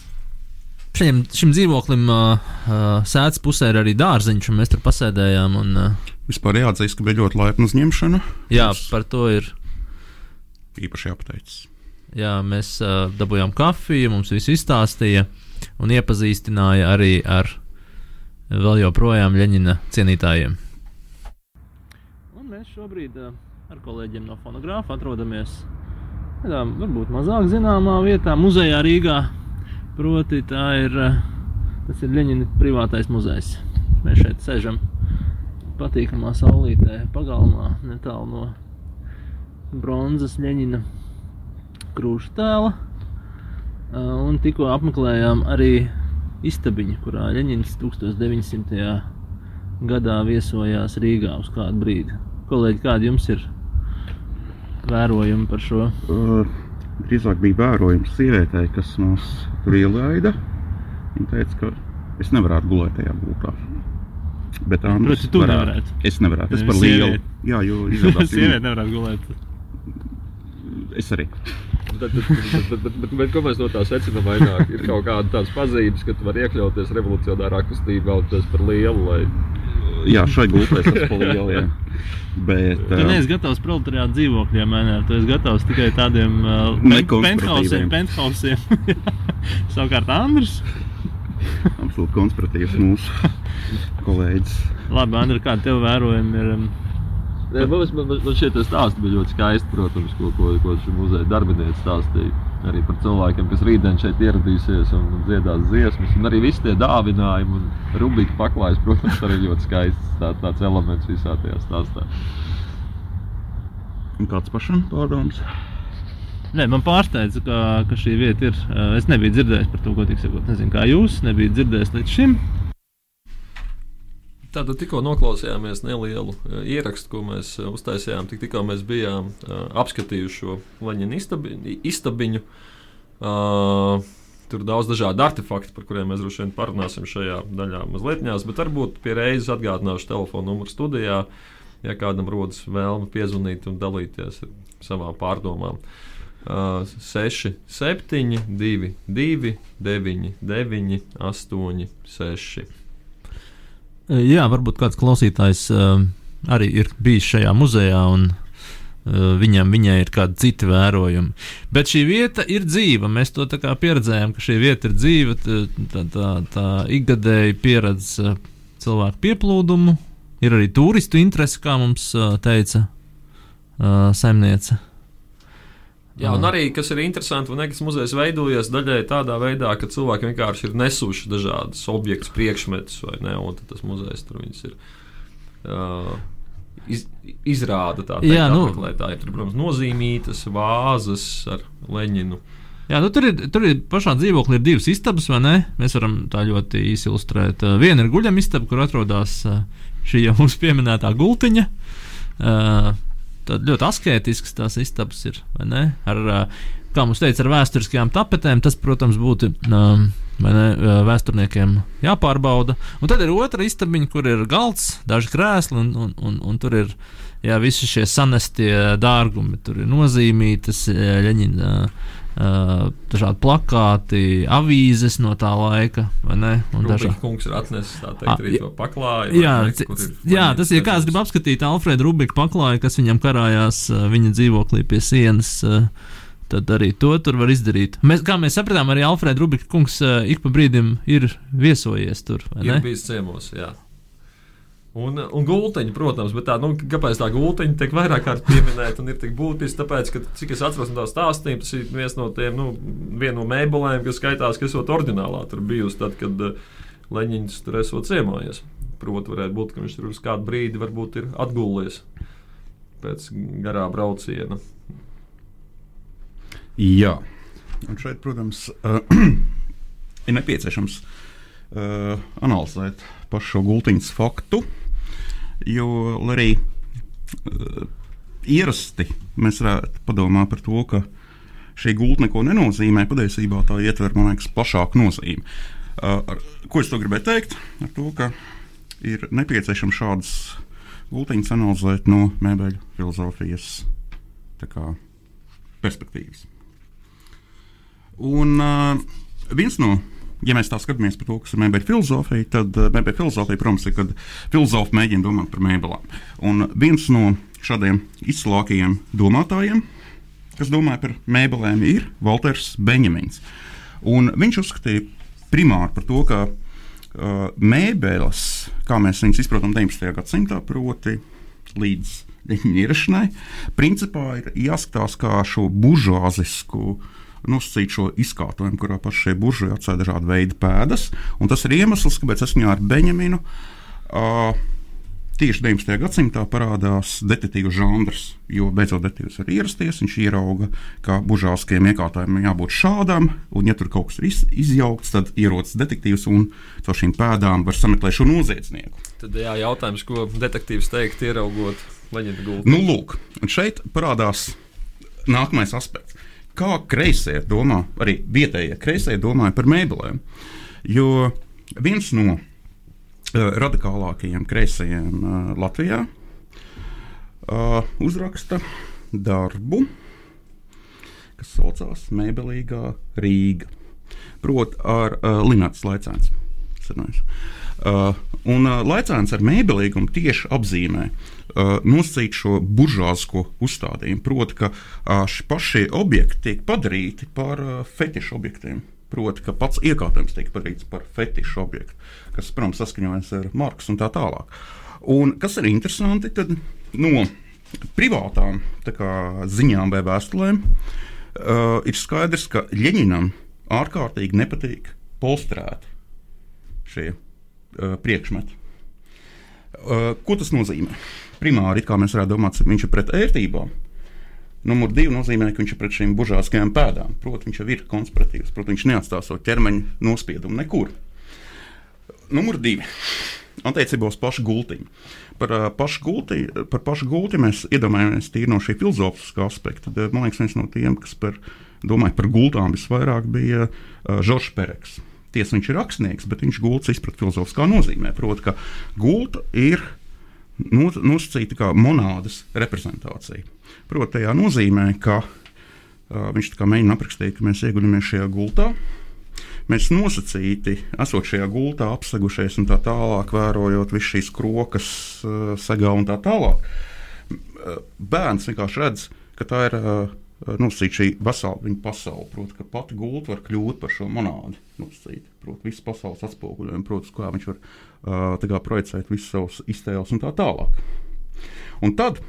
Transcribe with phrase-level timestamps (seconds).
[0.96, 5.58] Šiem, šim dzīvoklim uh, uh, sēdz pusē ir arī dārziņš, un mēs tur pasēdējām.
[5.60, 8.20] Un, uh, Vispār jāatzīst, ka bija ļoti laipna uzņemšana.
[8.54, 9.50] Jā, Mums par to ir.
[10.80, 11.58] Īpaši jāpateicas.
[12.16, 15.26] Jā, mēs uh, dabūjām kafiju, mums viss izstāstīja
[15.84, 17.50] un iepazīstināja arī ar
[18.48, 20.56] vēl joprojām Ļeņina cienītājiem.
[22.56, 25.58] Mēs šobrīd ar kolēģiem no fonogrāfa atrodamies
[26.40, 29.16] tādā varbūt mazāk zināmā vietā, muzejā Rīgā.
[29.98, 30.94] Proti, tā ir,
[31.84, 33.50] tas ir Leņķina privātais muzejs.
[34.06, 34.78] Mēs šeit sēžam
[35.76, 38.44] patīkamā saulītē, pagalmā, netālu no
[39.82, 40.80] bronzas Leņķina
[41.98, 42.70] krūša tēla.
[44.30, 45.90] Un tikko apmeklējām arī
[46.40, 48.88] istabiņu, kurā Leņķins 1900.
[49.92, 52.16] gadā viesojās Rīgā uz kādu brīdi.
[52.46, 53.42] Kolēģi, kādi jums ir
[54.87, 55.90] vērojumi par šo?
[56.06, 56.62] Uh
[57.04, 59.24] drīzāk bija vērojams sievietei, kas mūs
[59.64, 60.32] tur ielaida.
[61.16, 61.72] Viņa teica, ka
[62.22, 63.52] es nevarētu gulēt tajā gultā.
[64.66, 65.59] Bet tā Proti, tu varētu.
[65.61, 65.96] nevarētu.
[66.09, 66.56] Es nevarētu.
[66.56, 67.18] Es par lielu.
[67.46, 68.32] Jā, jo izrādās.
[68.32, 69.20] Sieviete nevarētu gulēt.
[70.96, 71.28] Es arī.
[71.96, 72.24] Bet, bet,
[72.70, 74.24] bet, bet, bet, ko mēs no tā secinām?
[74.26, 78.64] Vairāk ir kaut kāda tādas pazīmes, ka tu vari iekļauties revolucionārā kustībā un tas par
[78.68, 79.04] lielu.
[79.06, 79.22] Lai...
[80.06, 81.48] Jā, šai gultai tas lielu.
[81.54, 81.64] Jā.
[82.36, 84.96] Bet, tu uh, neesi gatavs proletariāta dzīvokļiem, ne?
[85.08, 87.86] Tu esi gatavs tikai tādiem uh, penthausiem.
[87.92, 88.60] penthausiem.
[89.74, 90.58] Savukārt Andris.
[91.80, 93.30] Absolūti konspiratīvs mūsu
[94.04, 94.58] kolēģis.
[94.92, 96.52] Labi, Andri, kādi tev vērojumi ir?
[96.58, 96.68] Um,
[97.46, 101.78] Man, man, man šie stāsti bija ļoti skaisti, protams, ko, ko, ko šī muzeja darbinieks
[101.85, 102.32] stāstīja.
[102.66, 106.74] Arī par cilvēkiem, kas rītdien šeit ieradīsies un, un dziedās dziesmas, un arī visi tie
[106.80, 112.02] dāvinājumi un rubīka paklājas, protams, arī ļoti skaists tā, tāds elements visā tajā stāstā.
[114.18, 115.38] Un kāds pašam pārdoms?
[116.56, 118.59] Nē, man pārsteidza, ka, ka šī vieta ir.
[118.98, 120.46] Es nebiju dzirdējis par to, ko tik sakot.
[120.50, 122.38] Nezinu, kā jūs nebijat dzirdējis līdz šim.
[124.56, 128.28] Tātad tikko noklausījāmies nelielu uh, ierakstu, ko mēs uh, uztaisījām.
[128.30, 132.40] Tik, tikko mēs bijām uh, apskatījuši šo Leņķina istabi, istabiņu.
[133.16, 134.06] Uh,
[134.48, 139.00] tur daudz dažādu artefaktu, par kuriem mēs droši vien parunāsim šajā daļā mazliet bet varbūt
[139.04, 141.22] pie reizes atgādināšu telefonu numuru studijā
[141.84, 144.52] ja kādam rodas vēlme piezvanīt un dalīties ar
[144.84, 145.80] savām pārdomām.
[146.46, 152.86] Uh, 6, 7, 2, 2, 9, 9, 8, 6.
[154.06, 155.68] Jā, varbūt kāds klausītājs
[156.46, 158.28] arī ir bijis šajā muzejā un
[159.06, 161.34] viņam viņai ir kādi citi vērojumi.
[161.74, 163.10] Bet šī vieta ir dzīva.
[163.10, 165.36] Mēs to pieredzējām, ka šī vieta ir dzīva.
[165.42, 165.58] Tā,
[165.92, 166.66] tā, tā, tā
[166.98, 168.38] ikgadēji pieredze uh,
[168.86, 169.96] cilvēku pieplūdumu,
[170.44, 172.12] ir arī turistu interese, kā mums
[172.44, 172.86] teica
[174.16, 174.78] saimniece.
[176.16, 180.31] Jā, un arī, kas ir interesanti, un Ekas muzejs veidojies daļai tādā veidā, ka cilvēki
[180.31, 184.79] vienkārši ir nesuši dažādas objektus, priekšmetus, vai ne, un tas muzejs tur viņus ir.
[185.66, 186.14] Uh,
[186.88, 187.05] iz,
[187.44, 189.20] izrāda tā, Jā, nu, apmeklētāji.
[189.20, 192.40] Tur, protams, nozīmītas vāzes ar Leņinu.
[192.88, 195.57] Jā, nu, tur, ir, tur ir pašā dzīvoklī ir divas istabas, vai ne?
[195.81, 197.66] Mēs varam tā ļoti īsi ilustrēt.
[197.83, 199.40] Viena ir guļama istaba, kur atrodas
[200.07, 201.66] šī jau mums pieminētā gultiņa.
[202.37, 202.94] Uh,
[203.48, 205.40] tad ļoti asketisks tās istabas ir.
[205.61, 206.22] Ar,
[206.96, 210.09] kā mums teica, ar vēsturiskajām tapetēm, tas, protams, būtu um,
[210.42, 210.66] ne,
[211.06, 212.76] vēsturniekiem jāpārbauda.
[213.00, 216.76] Un tad ir otra istabiņa, kur ir galds, daži krēsli, un, un, un, un tur
[216.82, 216.92] ir
[217.44, 219.61] jā, visi šie sanestie dārgumi.
[219.64, 224.22] Tur ir nozīmītas Ļeņina Uh, dažādi plakāti,
[224.53, 226.07] avīzes no tā laika.
[226.27, 229.40] Dažādi kungs ir atnesis to paklāju.
[229.40, 234.35] Jā, ne, jā tas ir kāds grib apskatīt Alfredu Rubiku paklāju, kas viņam karājās viņa
[234.37, 235.62] dzīvoklī pie sienas.
[236.46, 237.96] Tad arī to tur var izdarīt.
[238.07, 239.96] Mēs, kā mēs sapratām, arī Alfrēda Rubika kungs
[240.31, 242.44] ik pa brīdim ir viesojies tur.
[242.62, 243.72] Ir bijis ciemos, jā.
[244.96, 249.11] Un, un gultiņa, protams, bet tā, nu, kāpēc tā gultiņa tiek vairāk kārt pieminēta un
[249.12, 249.82] ir tik būtiska?
[249.82, 252.70] Tāpēc, ka, cik es atceros no tā stāstījuma, tas ir viens no tiem, nu,
[253.20, 256.62] viena no mēbelēm, kas skaitās, kas esot oriģinālā tur bijusi, tad, kad uh,
[257.12, 258.62] Leņņņņš tur esot ciemājies.
[259.02, 262.00] Proti, varētu būt, ka viņš tur uz kādu brīdi varbūt ir atgullies
[263.04, 263.28] pēc
[263.66, 264.56] garā brauciena.
[266.80, 267.18] Jā,
[267.85, 269.04] un šeit, protams, uh,
[270.26, 274.64] ir nepieciešams uh, analizēt pašu gultiņas faktu.
[274.64, 274.82] Uh,
[275.64, 275.86] Jo
[276.32, 277.86] arī uh,
[278.46, 279.08] ierasti
[279.40, 281.02] mēs varētu padomāt par to, ka
[281.76, 283.06] šī gulta neko nenozīmē.
[283.08, 285.44] Patiesībā tā ietver, man liekas, plašāku nozīmi.
[285.96, 287.56] Uh, ar, ko es to gribēju teikt?
[287.84, 288.30] Ar to, ka
[289.06, 290.32] ir nepieciešams šādas
[291.12, 293.84] gultiņas analizēt no mēbeļu filozofijas
[294.66, 294.94] kā,
[295.84, 296.46] perspektīvas.
[298.16, 298.96] Un uh,
[299.52, 299.98] viens no
[300.44, 303.87] ja mēs tā skatāmies par to, kas ir mēbeļu filozofija, tad uh, mēbeļu filozofija, protams,
[303.88, 304.12] ir, kad
[304.53, 306.16] filozofi mēģina domāt par mēbelēm.
[306.51, 309.83] Un viens no šādiem izcilākajiem domātājiem,
[310.59, 313.40] kas domāja par mēbelēm, ir Walters Benjamins.
[314.07, 315.07] Un viņš uzskatīja
[315.53, 318.44] primāri par to, ka uh, mēbeles,
[318.88, 320.12] kā mēs viņus izprotam 19.
[320.20, 321.18] gadsimtā, proti,
[321.77, 322.14] līdz
[322.53, 323.27] viņa ierašanai,
[323.79, 327.12] principā ir jāskatās kā šo buržuāzisku uh,
[327.50, 331.11] nosacīt šo izkārtojumu, kurā pašai buržai atstāja dažādu veidu pēdas.
[331.50, 333.42] Tas ir iemesls, kāpēc es viņu ar Beņeminu.
[334.06, 334.56] Uh,
[335.37, 335.98] Tieši 19.
[336.00, 339.98] gadsimtā parādās detektīvu žanrs, jo beidzot detektīvs var ierasties.
[340.00, 340.70] Viņš ierauga,
[341.04, 345.76] ka buržāskiem iekārtojumiem jābūt šādam, un, ja tur kaut kas ir iz, izjaukts, tad ierodas
[345.76, 346.48] detektīvs un
[346.87, 349.04] caur šīm pēdām var sameklēt šo noziedznieku.
[349.20, 351.85] Tad jā, jautājums, ko detektīvs teikt, ieraugot
[352.16, 352.72] leģendu gultu.
[352.72, 354.54] Nu, lūk, un šeit parādās
[355.28, 356.15] nākamais aspekts
[356.56, 360.20] kā kreisie domā, arī vietējie kreisie domāja par mēbelēm.
[360.86, 361.30] Jo
[361.82, 362.40] viens no uh,
[363.34, 368.60] radikālākajiem kreisajiem uh, Latvijā uh, uzraksta
[369.12, 369.84] darbu,
[371.36, 373.68] kas saucās Mēbelīgā Rīga.
[374.40, 376.30] Proti, ar uh, Linnētas laicēns.
[376.86, 378.14] Uh,
[378.46, 384.22] un uh, laicēns ar mēbelīgumu tieši apzīmē uh, nosacīt šo buržāzko uzstādījumu.
[384.24, 388.82] Proti, ka uh, šie paši objekti tiek padarīti par uh, fetišu objektiem.
[389.12, 391.94] Proti, ka pats iekārtojums tiek padarīts par fetišu objektu,
[392.35, 394.50] kas, protams, saskaņojas ar Marksu un tā tālāk.
[395.06, 396.50] Un kas ir interesanti, tad
[396.98, 397.22] no
[397.96, 399.12] privātām kā,
[399.46, 403.30] ziņām vai vēstulēm uh, ir skaidrs, ka Ļeņinam
[403.72, 404.90] ārkārtīgi nepatīk
[405.22, 405.94] polstrēti
[406.90, 408.59] šie uh, priekšmeti.
[409.76, 410.94] Uh, ko tas nozīmē?
[411.40, 413.72] Primāri, mēs varētu domāt, viņš ir pret ērtībām.
[414.66, 417.14] Numur divi nozīmē, ka viņš ir pret šīm buržāskajām pēdām.
[417.22, 420.90] Protams, viņš jau ir konspiratīvs, protams, viņš neatstāja savu ķermeņa nospiedumu nekur.
[422.35, 422.83] Numur divi.
[423.66, 424.88] Attiecībā uz pašu gultiņu.
[425.38, 426.40] Par, uh, pašu gulti,
[426.72, 429.92] par pašu gulti mēs iedomājamies tīri no šī filozofiskā aspekta.
[430.11, 431.38] Man liekas, viens no tiem, kas par,
[431.87, 434.99] domāja par gultām visvairāk, bija uh, Žoržs Pereks.
[435.37, 438.14] Tiesa, viņš ir rakstnieks, bet viņš gultas izprata filozofiskā nozīmē.
[438.16, 438.57] Proti, ka
[438.99, 440.05] gulta ir nos-
[440.58, 443.44] nosacīta kā monādas reprezentācija.
[443.90, 448.70] Proti, tajā nozīmē, ka uh, viņš mēģina aprakstīt, ka mēs ieguļamies šajā gultā.
[449.70, 454.90] Mēs nosacīti, esot šajā gultā, apsegušies un tā tālāk, vērojot visu šīs krokas,
[455.26, 456.62] uh, segā un tā tālāk.
[456.62, 460.14] Uh, Bērns vienkārši redz, ka tā ir uh,
[460.60, 462.28] nosacīta šī vesela viņa pasaule.
[462.32, 464.60] Proti, ka pati gulta var kļūt par šo monādi.
[464.80, 465.26] Nosacīta.
[465.42, 467.60] Proti, visas pasaules atspoguļojumu, proti, kā viņš var
[468.04, 470.76] kā projicēt visus savus iztēles un tā tālāk.
[471.85, 472.20] Un tad,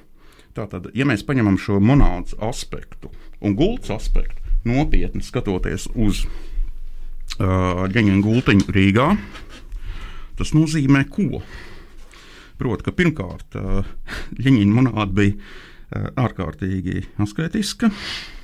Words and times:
tātad, 0.57 0.89
ja 0.97 1.07
mēs 1.07 1.25
paņemam 1.27 1.57
šo 1.61 1.79
monētas 1.83 2.37
aspektu 2.43 3.11
un 3.41 3.55
gultas 3.57 3.93
aspektu, 3.95 4.41
nopietni 4.67 5.23
skatoties 5.23 5.87
uz 5.95 6.25
uh, 6.25 7.85
ģeņģa 7.93 8.17
gultiņu 8.25 8.73
Rīgā, 8.73 9.11
tas 10.39 10.53
nozīmē 10.57 11.05
ko? 11.11 11.43
Proti, 12.57 12.87
ka 12.87 12.95
pirmkārt, 12.97 13.59
uh, 13.59 13.85
ģeņģa 14.41 14.71
monēta 14.73 15.11
bija 15.13 15.37
uh, 15.37 16.09
ārkārtīgi 16.25 17.05
asketiska. 17.21 17.91
Uh, 17.91 18.36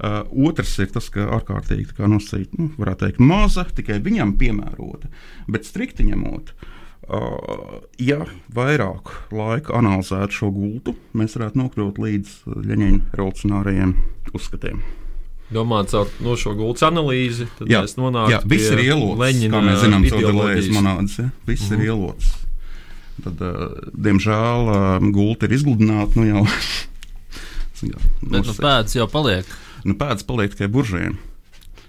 otrs 0.00 0.78
ir 0.80 0.92
tas, 0.94 1.10
ka 1.12 1.26
ārkārtīgi 1.36 1.98
nosacīta, 2.00 2.56
nu, 2.58 2.70
varētu 2.80 3.06
teikt, 3.06 3.24
maza, 3.24 3.66
tikai 3.76 4.00
viņam 4.04 4.36
piemērota. 4.40 5.10
Bet 5.50 5.68
strikti 5.68 6.06
ņemot, 6.08 6.54
uh, 6.54 7.80
ja 8.00 8.22
vairāk 8.54 9.12
laika 9.34 9.76
analizētu 9.80 10.40
šo 10.40 10.50
gultu, 10.54 10.96
mēs 11.12 11.36
varētu 11.36 11.60
nokļūt 11.60 12.00
līdz 12.00 12.34
Leņķina 12.46 13.12
revolucionārajiem 13.18 13.94
uzskatiem. 14.36 14.82
Domājot 15.50 15.90
caur 15.90 16.10
no 16.22 16.36
šo 16.38 16.52
gultas 16.54 16.84
analīzi, 16.86 17.48
tad 17.58 17.70
Jā, 17.72 17.80
mēs 17.82 17.96
nonākam 17.98 18.36
jā 18.36 18.38
viss 18.52 18.70
ir 18.70 18.84
ielots. 18.84 19.18
Leņķina 19.18 19.56
kā 19.56 19.62
mēs 19.66 19.80
zinām, 19.82 20.04
ideoloģijas. 20.06 20.68
monētas. 20.76 21.16
Ja? 21.18 21.30
Viss 21.48 21.64
mm 21.64 21.74
-hmm. 21.74 21.80
ir 21.80 21.88
ielots. 21.90 22.28
Tad, 23.24 23.42
uh, 23.42 23.90
diemžēl, 24.06 24.70
uh, 24.70 25.10
gulta 25.12 25.48
ir 25.48 25.56
izgludināta 25.58 26.20
nu 26.20 26.28
jau. 26.28 26.44
Bet 28.30 28.46
nu, 28.46 28.54
pēdas 28.54 28.94
jau 28.94 29.08
paliek. 29.10 29.48
Nu, 29.84 29.96
pēdas 30.00 30.26
paliek 30.28 30.54
tikai 30.54 30.70
buržiem. 30.72 31.18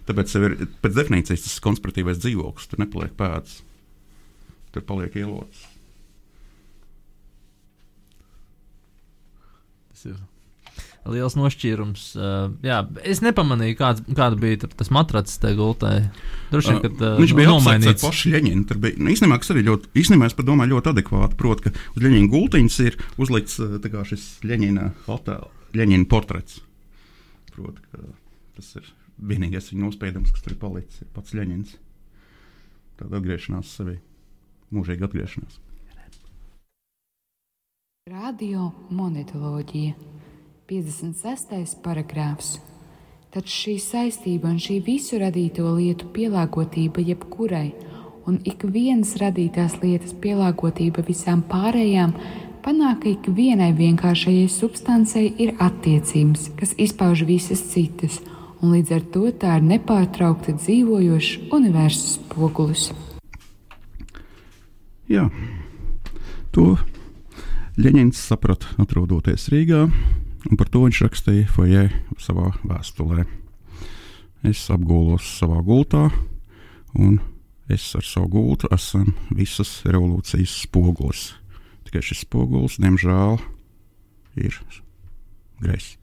Tāpēc 0.07 0.33
ir 0.39 0.55
pēc 0.81 0.97
definīcijas 0.97 1.45
tas 1.45 1.59
konspiratīvais 1.63 2.21
dzīvoklis. 2.23 2.71
Tur 2.71 2.81
nepaliek 2.81 3.13
pēdas. 3.17 3.61
Tur 4.73 4.85
paliek 4.87 5.15
ielots. 5.19 5.67
Tas 9.91 10.05
ir 10.09 10.19
liels 11.09 11.35
nošķīrums. 11.37 12.03
Uh, 12.17 12.53
jā, 12.65 12.81
es 13.07 13.23
nepamanīju, 13.25 13.77
kāds, 13.79 14.03
kāda 14.17 14.37
bija 14.39 14.69
tas 14.69 14.91
matracis 14.93 15.39
tajā 15.41 15.57
gultā. 15.57 15.93
Droši 16.51 16.75
vien, 16.75 16.81
ka 16.83 16.91
Uh, 16.91 17.21
viņš 17.21 17.35
bija 17.37 17.49
nomainīts. 17.49 18.03
pašu 18.05 18.33
Leņķinu. 18.35 18.65
Tur 18.69 18.81
bija 18.83 19.01
nu, 19.01 19.09
īstenībā, 19.13 19.39
kas 19.41 19.53
arī 19.53 19.65
ļoti, 19.69 19.93
īstenībā 19.97 20.29
es 20.29 20.37
domāju, 20.37 20.75
ļoti 20.75 20.93
adekvāti. 20.93 21.39
Proti, 21.39 21.67
ka 21.67 21.73
uz 21.95 22.05
Leņķina 22.05 22.33
gultiņas 22.35 22.81
ir 22.85 22.99
uzlikts 23.21 23.57
tā 23.57 23.93
kā 23.93 24.05
šis 24.07 24.27
Leņķina 24.45 26.05
portrets. 26.11 26.61
Proti, 27.61 27.83
ka 27.91 28.01
tas 28.57 28.69
ir 28.79 28.87
vienīgais 29.21 29.67
viņa 29.69 29.85
nospiedums, 29.85 30.31
kas 30.33 30.41
tur 30.41 30.55
ir 30.55 30.61
palicis, 30.61 31.03
ir 31.03 31.09
pats 31.13 31.35
Leņķins. 31.37 31.75
Tāda 32.97 33.19
atgriešanās 33.19 33.75
sevī, 33.77 33.99
mūžīga 34.73 35.05
atgriešanās. 35.05 35.59
Radio 38.09 38.71
monetoloģija, 38.89 39.93
56. 40.71 41.77
paragrāfs. 41.85 42.55
Taču 43.31 43.53
šī 43.53 43.75
saistība 43.79 44.49
un 44.49 44.57
šī 44.59 44.79
visu 44.83 45.21
radīto 45.21 45.69
lietu 45.77 46.09
pielāgotība 46.15 47.05
jebkurai 47.05 47.69
un 48.27 48.41
ikvienas 48.41 49.13
radītās 49.21 49.77
lietas 49.83 50.17
pielāgotība 50.17 51.05
visām 51.07 51.45
pārējām 51.47 52.17
panāk, 52.65 53.01
ka 53.03 53.09
ikvienai 53.11 53.71
vienkāršajai 53.77 54.47
substancei 54.51 55.31
ir 55.41 55.55
attiecības, 55.61 56.51
kas 56.59 56.75
izpauž 56.77 57.25
visas 57.27 57.63
citas, 57.73 58.19
un 58.61 58.75
līdz 58.75 58.93
ar 58.97 59.05
to 59.13 59.23
tā 59.41 59.57
ir 59.59 59.67
nepārtraukti 59.69 60.55
dzīvojošs 60.59 61.51
universa 61.57 62.15
spogulis. 62.15 62.91
Jā, 65.11 65.27
to 66.55 66.77
Leņķins 67.81 68.19
saprata, 68.29 68.69
atrodoties 68.83 69.47
Rīgā, 69.51 69.85
un 69.87 70.59
par 70.59 70.69
to 70.69 70.83
viņš 70.85 71.03
rakstīja 71.05 71.49
Fojē 71.51 71.85
savā 72.19 72.51
vēstulē. 72.67 73.25
Es 74.47 74.63
apgulos 74.73 75.25
savā 75.39 75.61
gultā, 75.65 76.09
un 76.97 77.19
es 77.71 77.85
ar 77.95 78.05
savu 78.05 78.27
gultu 78.35 78.69
esmu 78.73 79.13
visas 79.37 79.79
revolūcijas 79.87 80.61
spogulis. 80.65 81.29
Tikai 81.91 82.07
šis 82.07 82.21
spogulis, 82.23 82.77
diemžēl, 82.79 83.41
ir 84.39 84.55
greizs. 85.59 85.97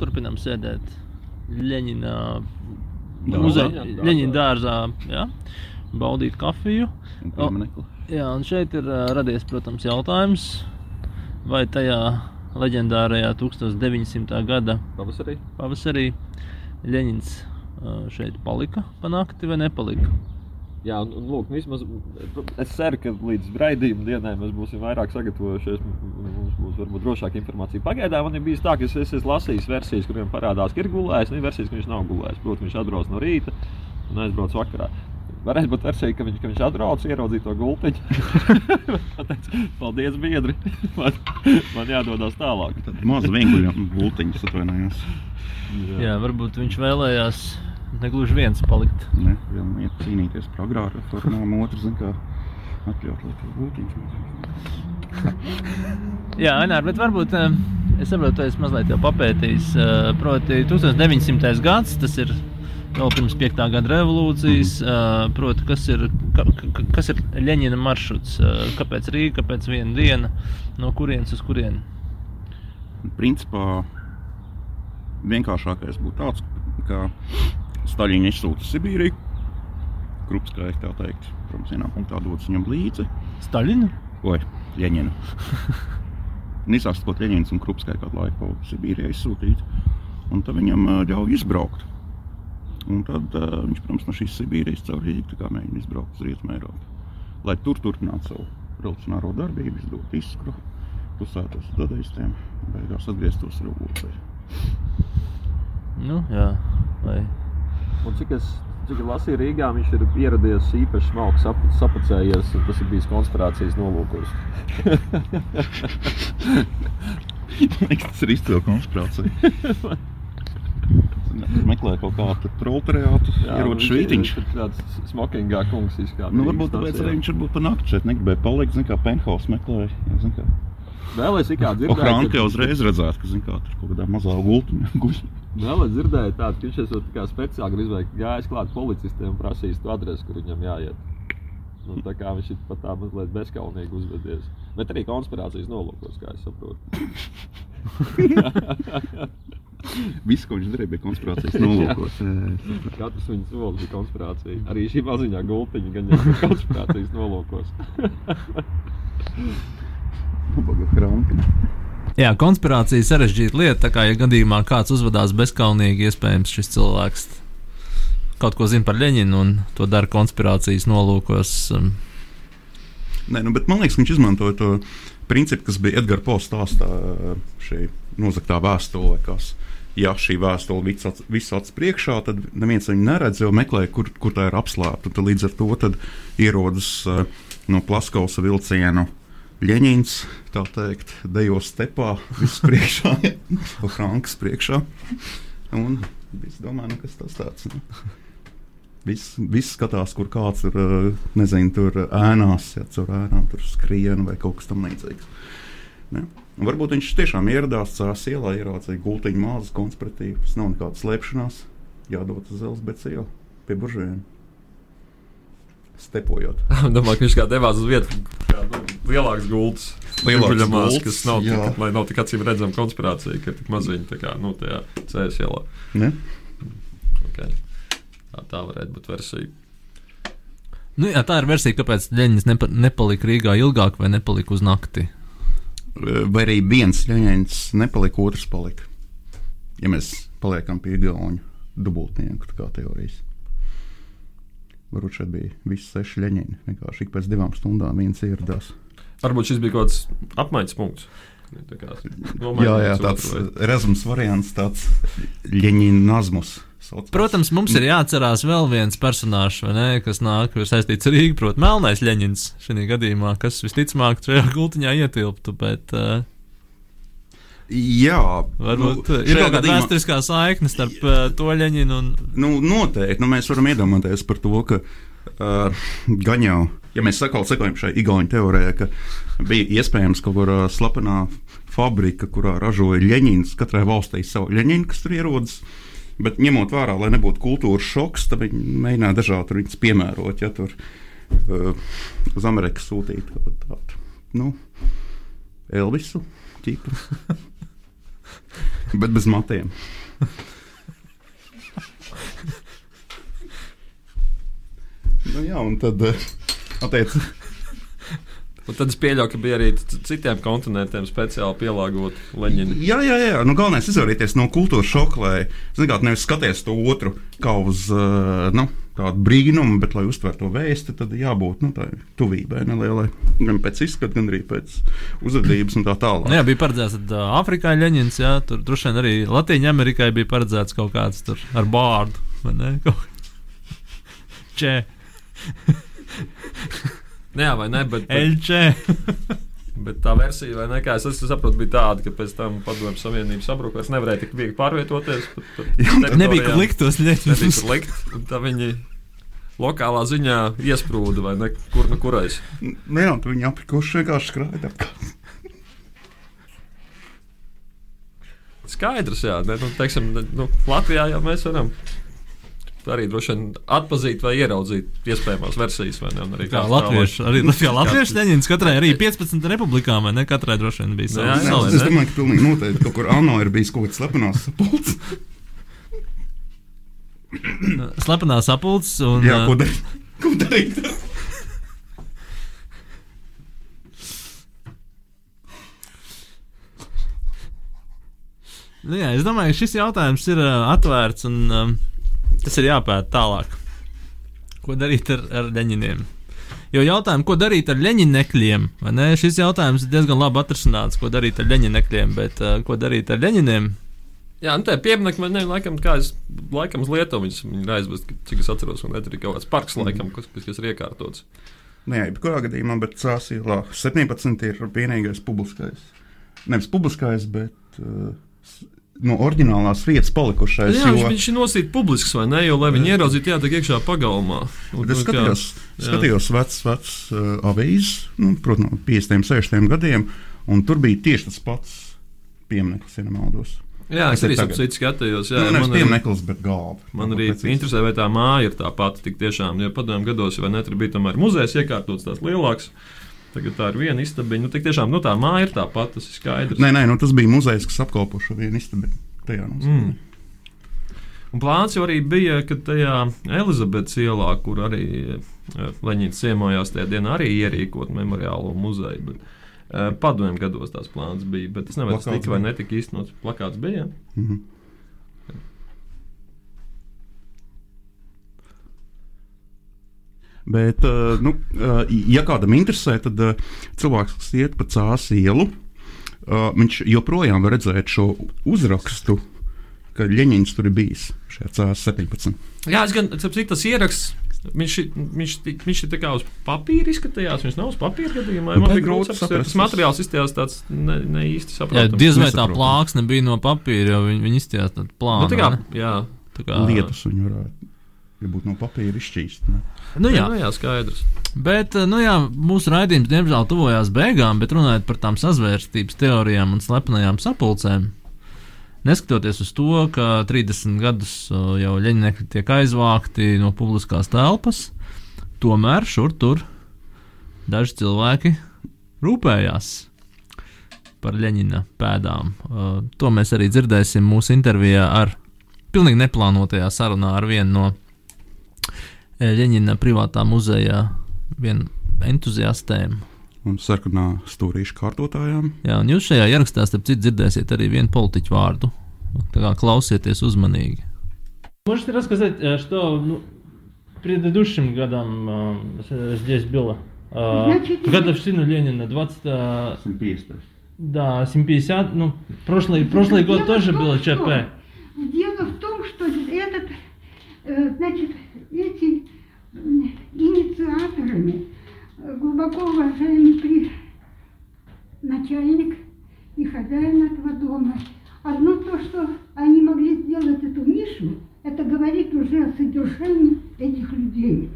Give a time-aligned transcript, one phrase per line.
[0.00, 0.96] Turpinām sēdēt
[1.50, 2.14] Leņķina
[3.26, 4.74] muzeja, Leņķina dārzā,
[5.10, 5.26] jā,
[6.00, 6.88] baudīt kafiju.
[7.24, 7.86] Un pieminekli.
[8.10, 10.46] Jā, un šeit ir uh, radies, protams, jautājums,
[11.50, 12.00] vai tajā
[12.58, 14.40] leģendārajā 1900.
[14.48, 15.36] gada Pavasarī.
[15.58, 16.08] pavasarī
[16.82, 20.10] Leņķins uh, šeit palika pa nakti vai nepalika.
[20.80, 21.82] Jā, un, un lūk, vismaz
[22.62, 25.82] es ceru, ka līdz raidījuma dienai mēs būsim vairāk sagatavojušies.
[25.84, 27.84] Mums būs varbūt drošāka informācija.
[27.84, 30.88] Pagaidām man ir bijis tā, ka es, es esmu lasījis versijas, kuriem parādās, ka ir
[30.88, 32.40] gulējis, un ir versijas, ka viņš nav gulējis.
[32.40, 33.52] Protams, viņš atbrauc no rīta
[34.08, 34.88] un aizbrauc vakarā.
[35.44, 38.18] Varētu būt versija, ka viņš, ka viņš atbrauc, ieraudzīja to gultiņu.
[39.18, 40.56] Pateic, Paldies, biedri!
[40.98, 41.16] Man,
[41.76, 42.76] man jādodas tālāk.
[42.84, 45.08] Tad maz vienkārši gultiņas atvainojos.
[46.00, 47.44] Jā, varbūt viņš vēlējās
[48.02, 49.06] negluži viens palikt.
[49.18, 52.12] Ne, viena iet cīnīties par agrāru reformām, otrs, zin kā,
[52.90, 55.50] atļaut, lai gultiņas mazliet.
[56.40, 57.34] Jā, Ainēr, bet varbūt
[58.00, 59.72] es saprotu, es mazliet jau papētījis.
[59.76, 61.60] eh, Proti, 1900.
[61.64, 62.30] gads, tas ir
[62.96, 63.60] vēl pirms 5.
[63.74, 64.72] gada revolūcijas.
[64.82, 68.38] eh, Proti, kas ir, ka, ka- kas ir Leņķina maršruts?
[68.40, 70.30] eh, Kāpēc Rīga, kāpēc viena diena,
[70.78, 71.82] no kurienes uz kurieni?
[73.18, 73.82] Principā
[75.24, 76.42] vienkāršākais būtu tāds,
[76.88, 77.10] ka
[77.88, 79.16] Staļina izsūta Sibīriju.
[80.28, 83.06] Krupskais, tā teikt, protams, vienā punktā dodas viņam līdzi.
[83.48, 83.88] Staļina?
[84.30, 84.38] Oi,
[84.78, 85.10] Ļeņinu.
[86.72, 89.64] Nisās, ko Ļeņins un Krupskai kādu laiku pa Sibīrijai izsūtīt.
[90.30, 91.82] Un tad viņam ļauj izbraukt.
[92.90, 96.26] Un tad uh, viņš, protams, no šīs Sibīrijas caur Rīgu tā kā mēģina izbraukt uz
[96.28, 96.96] Rietumu Eiropu.
[97.48, 98.46] Lai tur turpinātu savu
[98.80, 100.54] revolucionāro darbību, izdot izskru,
[101.18, 102.32] pusētos dadaistiem,
[102.74, 104.14] beigās atgrieztos revolūcijā.
[106.00, 106.46] Nu, jā,
[107.04, 107.18] vai
[108.06, 108.44] Un cik es
[108.90, 113.76] cik es lasīju Rīgā, viņš ir ieradies īpaši smalki sap, sapacējies, tas ir bijis konspirācijas
[113.78, 114.30] nolūkos.
[117.60, 119.28] Man liekas, tas ir izcila konspirācija.
[121.70, 124.32] Meklē kaut kādu proletariātu, ierodas švītiņš.
[124.34, 124.78] Viņš ir tāds
[125.12, 126.00] smokingā kungs.
[126.34, 129.92] Nu, varbūt tāpēc arī viņš varbūt pa nakti šeit negribēja palikt, zin kā penthouse meklēja.
[130.10, 130.46] Jā, zin kā.
[131.14, 134.34] Vēl es kā dzirdēju, Ohrānka jau uzreiz redzētu, ka, zin kā, tur kaut kādā mazā
[134.34, 135.22] gultiņā guļ.
[135.50, 139.80] Es dzirdēju tādu, ka viņš esot tā kā speciāli gribēja gājis klāt policistiem un prasījis
[139.82, 140.98] to adresi, kur viņam jāiet.
[141.88, 144.44] Nu, tā kā viņš ir pat tā mazliet bezskaunīgi uzvedies.
[144.76, 146.78] Bet arī konspirācijas nolūkos, kā es saprotu.
[150.28, 152.14] Viss, ko viņš darīja, bija konspirācijas nolūkos.
[152.94, 154.56] Katrs viņa solis bija konspirācija.
[154.70, 157.68] Arī šī maziņā gultiņa gan jau bija konspirācijas nolūkos.
[160.54, 161.34] Nabaga Ohrānka.
[162.20, 163.78] Jā, konspirācija ir sarežģīta lieta.
[163.86, 167.22] Tā kā, ja gadījumā kāds uzvedās bezskaunīgi, iespējams, šis cilvēks
[168.40, 171.52] kaut ko zina par Leņķinu un to dara konspirācijas nolūkos.
[171.76, 171.90] um,
[173.30, 174.68] Nē, nu, bet man liekas, viņš izmantoja to
[175.30, 176.88] principu, kas bija Edgars Pols stāstā
[177.64, 177.86] šī
[178.20, 179.16] nozaktā vēstule.
[179.24, 179.54] Kas,
[179.96, 184.10] ja šī vēstule viss ac- viss acis priekšā, tad neviens viņu neredz, jo meklē, kur,
[184.20, 185.12] kur tā ir apslēpta.
[185.12, 185.92] Tad Līdz ar to
[186.40, 187.24] ierodas uh,
[187.68, 189.06] no Plaskausa vilcienu.
[189.60, 190.12] Ļeņņņins,
[190.54, 193.12] tā teikt, dejo stepā, viss priekšā,
[193.96, 194.80] Franks priekšā.
[195.76, 195.98] Un
[196.46, 197.68] es domāju, nu, kas tas tāds.
[197.68, 197.82] Nu?
[199.04, 204.24] Viss, viss skatās, kur kāds ir, eh, nezinu, tur ēnās, ja tur ēnā tur skrien
[204.28, 205.28] vai kaut kas tamlīdzīgs.
[206.16, 206.24] Ne?
[206.56, 210.40] Un Varbūt viņš tiešām ieradās cēlā ielā, ieraudzīja gultiņu māzes konspiratīvu.
[210.44, 211.62] Tas nav nekāda slēpšanās.
[212.12, 213.28] Jādod uz Zelzbetes ielu
[213.68, 214.18] pie buržiem.
[216.00, 216.60] Stepojot.
[216.96, 219.90] Domāju, ka viņš kā devās uz vietu, kā nu, lielāks gults.
[220.26, 221.56] Lielāks Guļamās, gults, kas nav, jā.
[221.64, 224.82] tik, lai nav tik acīm redzama konspirācija, ka ir tik maziņa tā kā nu, tajā
[225.08, 225.62] cēlā ielā.
[226.02, 226.10] Ne?
[227.30, 227.54] Okay.
[228.30, 229.48] Tā, tā varētu būt versija.
[231.00, 235.06] Nu, jā, tā ir versija, kāpēc Leņķis nepa, nepalika Rīgā ilgāk vai nepalika uz nakti.
[235.96, 238.84] Vai arī viens ļaņķis nepalika, otrs palika.
[239.80, 241.46] Ja mēs paliekam pie Igaunijas
[241.80, 243.20] dubultnieku tā kā teorijas.
[244.90, 246.60] Varbūt šeit bija visi seši ļaņķi.
[246.68, 248.72] Vienkārši ik pēc divām stundām viens ieradās.
[249.22, 251.06] Varbūt šis bija kaut kāds apmaiņas punkts.
[251.50, 251.94] Tā kā
[252.62, 253.30] Jā, jā, tāds
[253.66, 254.86] rezums variants, tāds
[255.50, 256.58] ļaņķinazmus.
[257.12, 261.36] Protams, mums ir jāatcerās vēl viens personāžs, vai ne, kas nāk, ir saistīts ar Rīgu,
[261.38, 265.54] proti, Melnais Leņķins šajā gadījumā, kas visticamāk šajā gultiņā ietilptu.
[265.60, 266.24] Bet, uh,
[267.70, 268.18] Jā,
[268.58, 273.20] Varbūt nu, ir kaut kāda vēsturiskā saikne starp uh, to Leņķinu un Nu, noteikti.
[273.22, 275.84] Nu, mēs varam iedomāties par to, ka uh,
[276.26, 276.56] gan jau,
[276.96, 278.88] ja mēs sakām, sekojam šai igauņu teorijai, ka
[279.46, 281.20] bija iespējams kaut kādā slepenā
[281.70, 285.60] fabrika, kurā ražoja ļeņķins, katrai valstī savu ļeņķinu, kas tur ierodas.
[286.20, 290.42] Bet ņemot vērā, lai nebūtu kultūras šoks, tad viņi mēģināja dažādi viņus piemērot.
[290.42, 291.94] Ja tur uh,
[292.34, 294.02] uz Ameriku sūtīt kaut kādu tādu
[294.40, 294.50] nu,
[295.70, 296.24] Elvisu
[296.66, 296.90] tipu.
[298.92, 299.70] Bet bez matiem.
[305.34, 306.28] nu, jā, un tad, eh,
[306.80, 307.14] attiec,
[308.70, 309.70] Un tad es pieļauju, ka bija arī
[310.06, 312.76] citiem kontinentiem speciāli pielāgota leņķina.
[312.86, 313.40] Jā, jā, jā.
[313.42, 315.38] Nu, galvenais ir izvairīties no kultūras šoka, lai
[315.78, 318.68] zinātu, nevis skaties to otru kā uz uh, nu,
[319.00, 323.08] tādu brīnumu, bet lai uztvertu to vēstu, tad jābūt nu, tādai tuvībai nelielai.
[323.40, 324.76] Gan pēc izskata, gan arī pēc
[325.26, 326.28] uzvedības un tā tālāk.
[326.30, 330.28] Nu, jā, bija paredzēts tad, Āfrikā Leņķins, jā, tur droši vien arī Latvijā Amerikai bija
[330.30, 332.20] paredzēts kaut kāds tur ar bārdu.
[332.44, 332.72] vai ne?
[332.84, 333.06] Kaut-
[334.60, 334.74] Čē,
[337.34, 337.84] Nu Jā, vai ne?
[337.86, 338.60] Bet, bet, Elčē.
[339.86, 342.98] bet tā versija, vai ne, kā es, es saprotu, bija tāda, ka pēc tam padomju
[343.00, 343.80] savienības sabruka.
[343.84, 345.28] Es nevarēju tik viegli pārvietoties.
[345.36, 346.46] Pat, pat Nebija teritorijā.
[346.48, 347.94] kur likt tos Nebija kur likt.
[348.18, 348.72] un Tā viņi
[349.60, 352.40] lokālā ziņā iesprūda vai ne, kur nu kurais.
[352.60, 355.16] Nu, jā, tu viņi aprikoši vienkārši skraida apkārt.
[358.70, 359.40] Skaidrs, jā.
[359.46, 361.72] Ne, nu, teiksim, nu, Latvijā jau mēs varam
[362.88, 363.42] arī droši vien
[363.76, 366.00] atzīt vai ieraudzīt iespējamās versijas.
[366.02, 370.14] Vai ne, un arī Kā latvieši, arī kā latvieši Leņķins katrai arī 15 republikām, vai
[370.16, 370.24] ne?
[370.28, 371.76] Katrai droši vien bija Nu, savs.
[371.76, 374.96] Es domāju, ka pilnīgi noteikti kaut kur ANO ir bijis kaut kāds slepenās sapulcs.
[378.04, 379.96] Slepenā sapulcs un Jā, ko darīt?
[380.20, 380.76] Ko darīt?
[388.80, 391.74] Nu, jā, es domāju, ka šis jautājums ir uh, atvērts un um,
[392.44, 393.52] tas ir jāpēta tālāk.
[394.64, 396.00] Ko darīt ar, ar leņķiniem?
[396.74, 399.10] Jo jautājumu, ko darīt ar leņķinekļiem, vai ne?
[399.20, 403.20] Šis jautājums ir diezgan labi atrisināts, ko darīt ar leņķinekļiem, bet uh, ko darīt ar
[403.24, 403.68] leņķiniem?
[404.40, 406.14] Jā, nu tā ir pieminekļa, man ne, laikam, kā es,
[406.54, 409.76] laikam, uz Lietuvu viņas ir aizvest, cik es atceros, un tur ir kaut kāds parks,
[409.76, 411.26] laikam, kas, kas, kas ir iekārtots.
[411.90, 415.84] Nē, jebkurā gadījumā, bet Cāsīlā 17 ir vienīgais publiskais.
[416.48, 418.14] Nevis publiskais, bet uh,
[419.04, 420.76] no oriģinālās vietas palikušais.
[420.78, 424.42] Jā, jo- viņš ir nosīt publisks, vai ne, jo, lai viņi ieraudzītu, jātiek iekšā pagalmā.
[424.76, 425.86] Un, es nu, skatījos, jā.
[425.88, 430.08] skatījos vecas, vecas uh, avīzes, nu, protams, no 50, 60 gadiem,
[430.48, 431.80] un tur bija tieši tas pats
[432.48, 433.58] piemineklis, ja nemaldos.
[433.90, 435.32] Jā, es arī saprotu, skatījos.
[435.34, 436.78] Jā, nu, man arī- piemineklis, bet galva.
[436.94, 437.50] Man arī Precīzi.
[437.56, 439.02] interesē, vai tā māja ir tā pati.
[439.02, 442.70] Tik tiešām, jo padomju gados vai ne, tur bija tomēr muzejs iekārtots tās lielāks.
[443.34, 444.42] Tagad tā ir viena istabiņa.
[444.42, 446.62] Nu, tik tiešām, nu, tā māja ir tā pati, tas ir skaidrs.
[446.62, 448.90] Nē, nē, nu, tas bija muzejs, kas apkalpo šo vienu istabu.
[449.26, 449.82] Tajā nozīmē.
[449.90, 449.98] Mm.
[451.30, 452.94] Un plāns jau arī bija, ka tajā
[453.38, 459.12] Elizabetes ielā, kur arī eh, Leņķins ciemojās tajā dienā, arī ierīkot memoriālo muzeju.
[459.12, 459.36] Bet,
[459.70, 463.14] padomju gados tās plāns bija, bet es nevaru tika vai netika īstenots.
[463.22, 463.88] Plakāts bija.
[464.16, 464.40] Mhm.
[470.50, 473.20] Bet, uh, nu, uh, ja kādam interesē, tad
[473.78, 475.46] cilvēks, kas iet pa cāsu ielu,
[476.30, 478.12] viņš joprojām var redzēt šo
[478.48, 479.18] uzrakstu,
[479.96, 482.34] ka Ļeņņņins tur ir bijis šajā cāsu 17.
[482.70, 484.14] Jā, es gan saprotu, tas ieraksts.
[484.40, 485.32] Viņš, viņš,
[485.66, 487.42] viņš ir tā kā uz papīra izskatījās.
[487.44, 488.54] Viņš nav uz papīra gadījumā.
[488.56, 489.50] Nu, Man bija grūti saprast.
[489.50, 491.98] Tas materiāls izskatījās tāds ne, ne īsti Jā, saprotams.
[492.00, 495.26] diez vai tā plāksne bija no papīra, jo viņi, viņi izstījās tādu plānu.
[495.26, 495.60] nu, tā kā, ne?
[495.76, 495.92] jā,
[496.38, 497.68] Tā kā, Lietus viņi varētu,
[498.24, 499.48] ja būtu no papīra izšķīst.
[499.52, 499.60] Ne?
[500.00, 500.26] Nu, jā, jā.
[500.32, 501.04] Nu, jā, skaidrs.
[501.36, 506.64] Bet, nu jā, mūsu raidījums diemžēl tuvojās beigām, bet runājot par tām sazvērstības teorijām un
[506.64, 507.90] slepenajām sapulcēm,
[508.86, 514.68] neskatoties uz to, ka 30 gadus jau leņķinekļi tiek aizvākti no publiskās telpas,
[515.42, 516.44] tomēr šur tur
[517.50, 518.34] daži cilvēki
[519.04, 519.70] rūpējās
[521.00, 522.34] par Leņķina pēdām.
[523.00, 525.14] To mēs arī dzirdēsim mūsu intervijā ar
[525.72, 527.70] pilnīgi neplānotajā sarunā ar vienu no
[529.20, 530.86] Leņķina privātā muzeja
[532.04, 533.00] entuziastēm
[533.45, 535.51] Un sarkanā stūrīša kārtotājām.
[535.63, 538.71] Jā, un jūs šajā ierakstā, starp citu, dzirdēsiet arī vienu politiķu vārdu.
[539.35, 540.81] Tā kā klausieties uzmanīgi.
[541.67, 543.21] Можете рассказать, э, что ну,
[544.03, 546.77] предыдущим годам э, здесь было?
[547.11, 550.37] Э, Значит, годовщину Ленина, 20, э, 150.
[550.77, 552.13] да, 750, ну,
[552.45, 554.49] прошлый, прошлый год Дело тоже в том, было что- ЧП.
[555.13, 556.69] Дело в том, что этот,
[557.45, 558.11] э, значит,
[558.51, 559.03] эти
[559.53, 561.43] м, инициаторами э,
[562.18, 563.70] глубоко уважаемый при
[565.02, 565.76] начальник
[566.36, 567.74] и хозяин этого дома.
[568.22, 574.50] Одно то, что они могли сделать эту нишу, это говорит уже о содержании этих людей,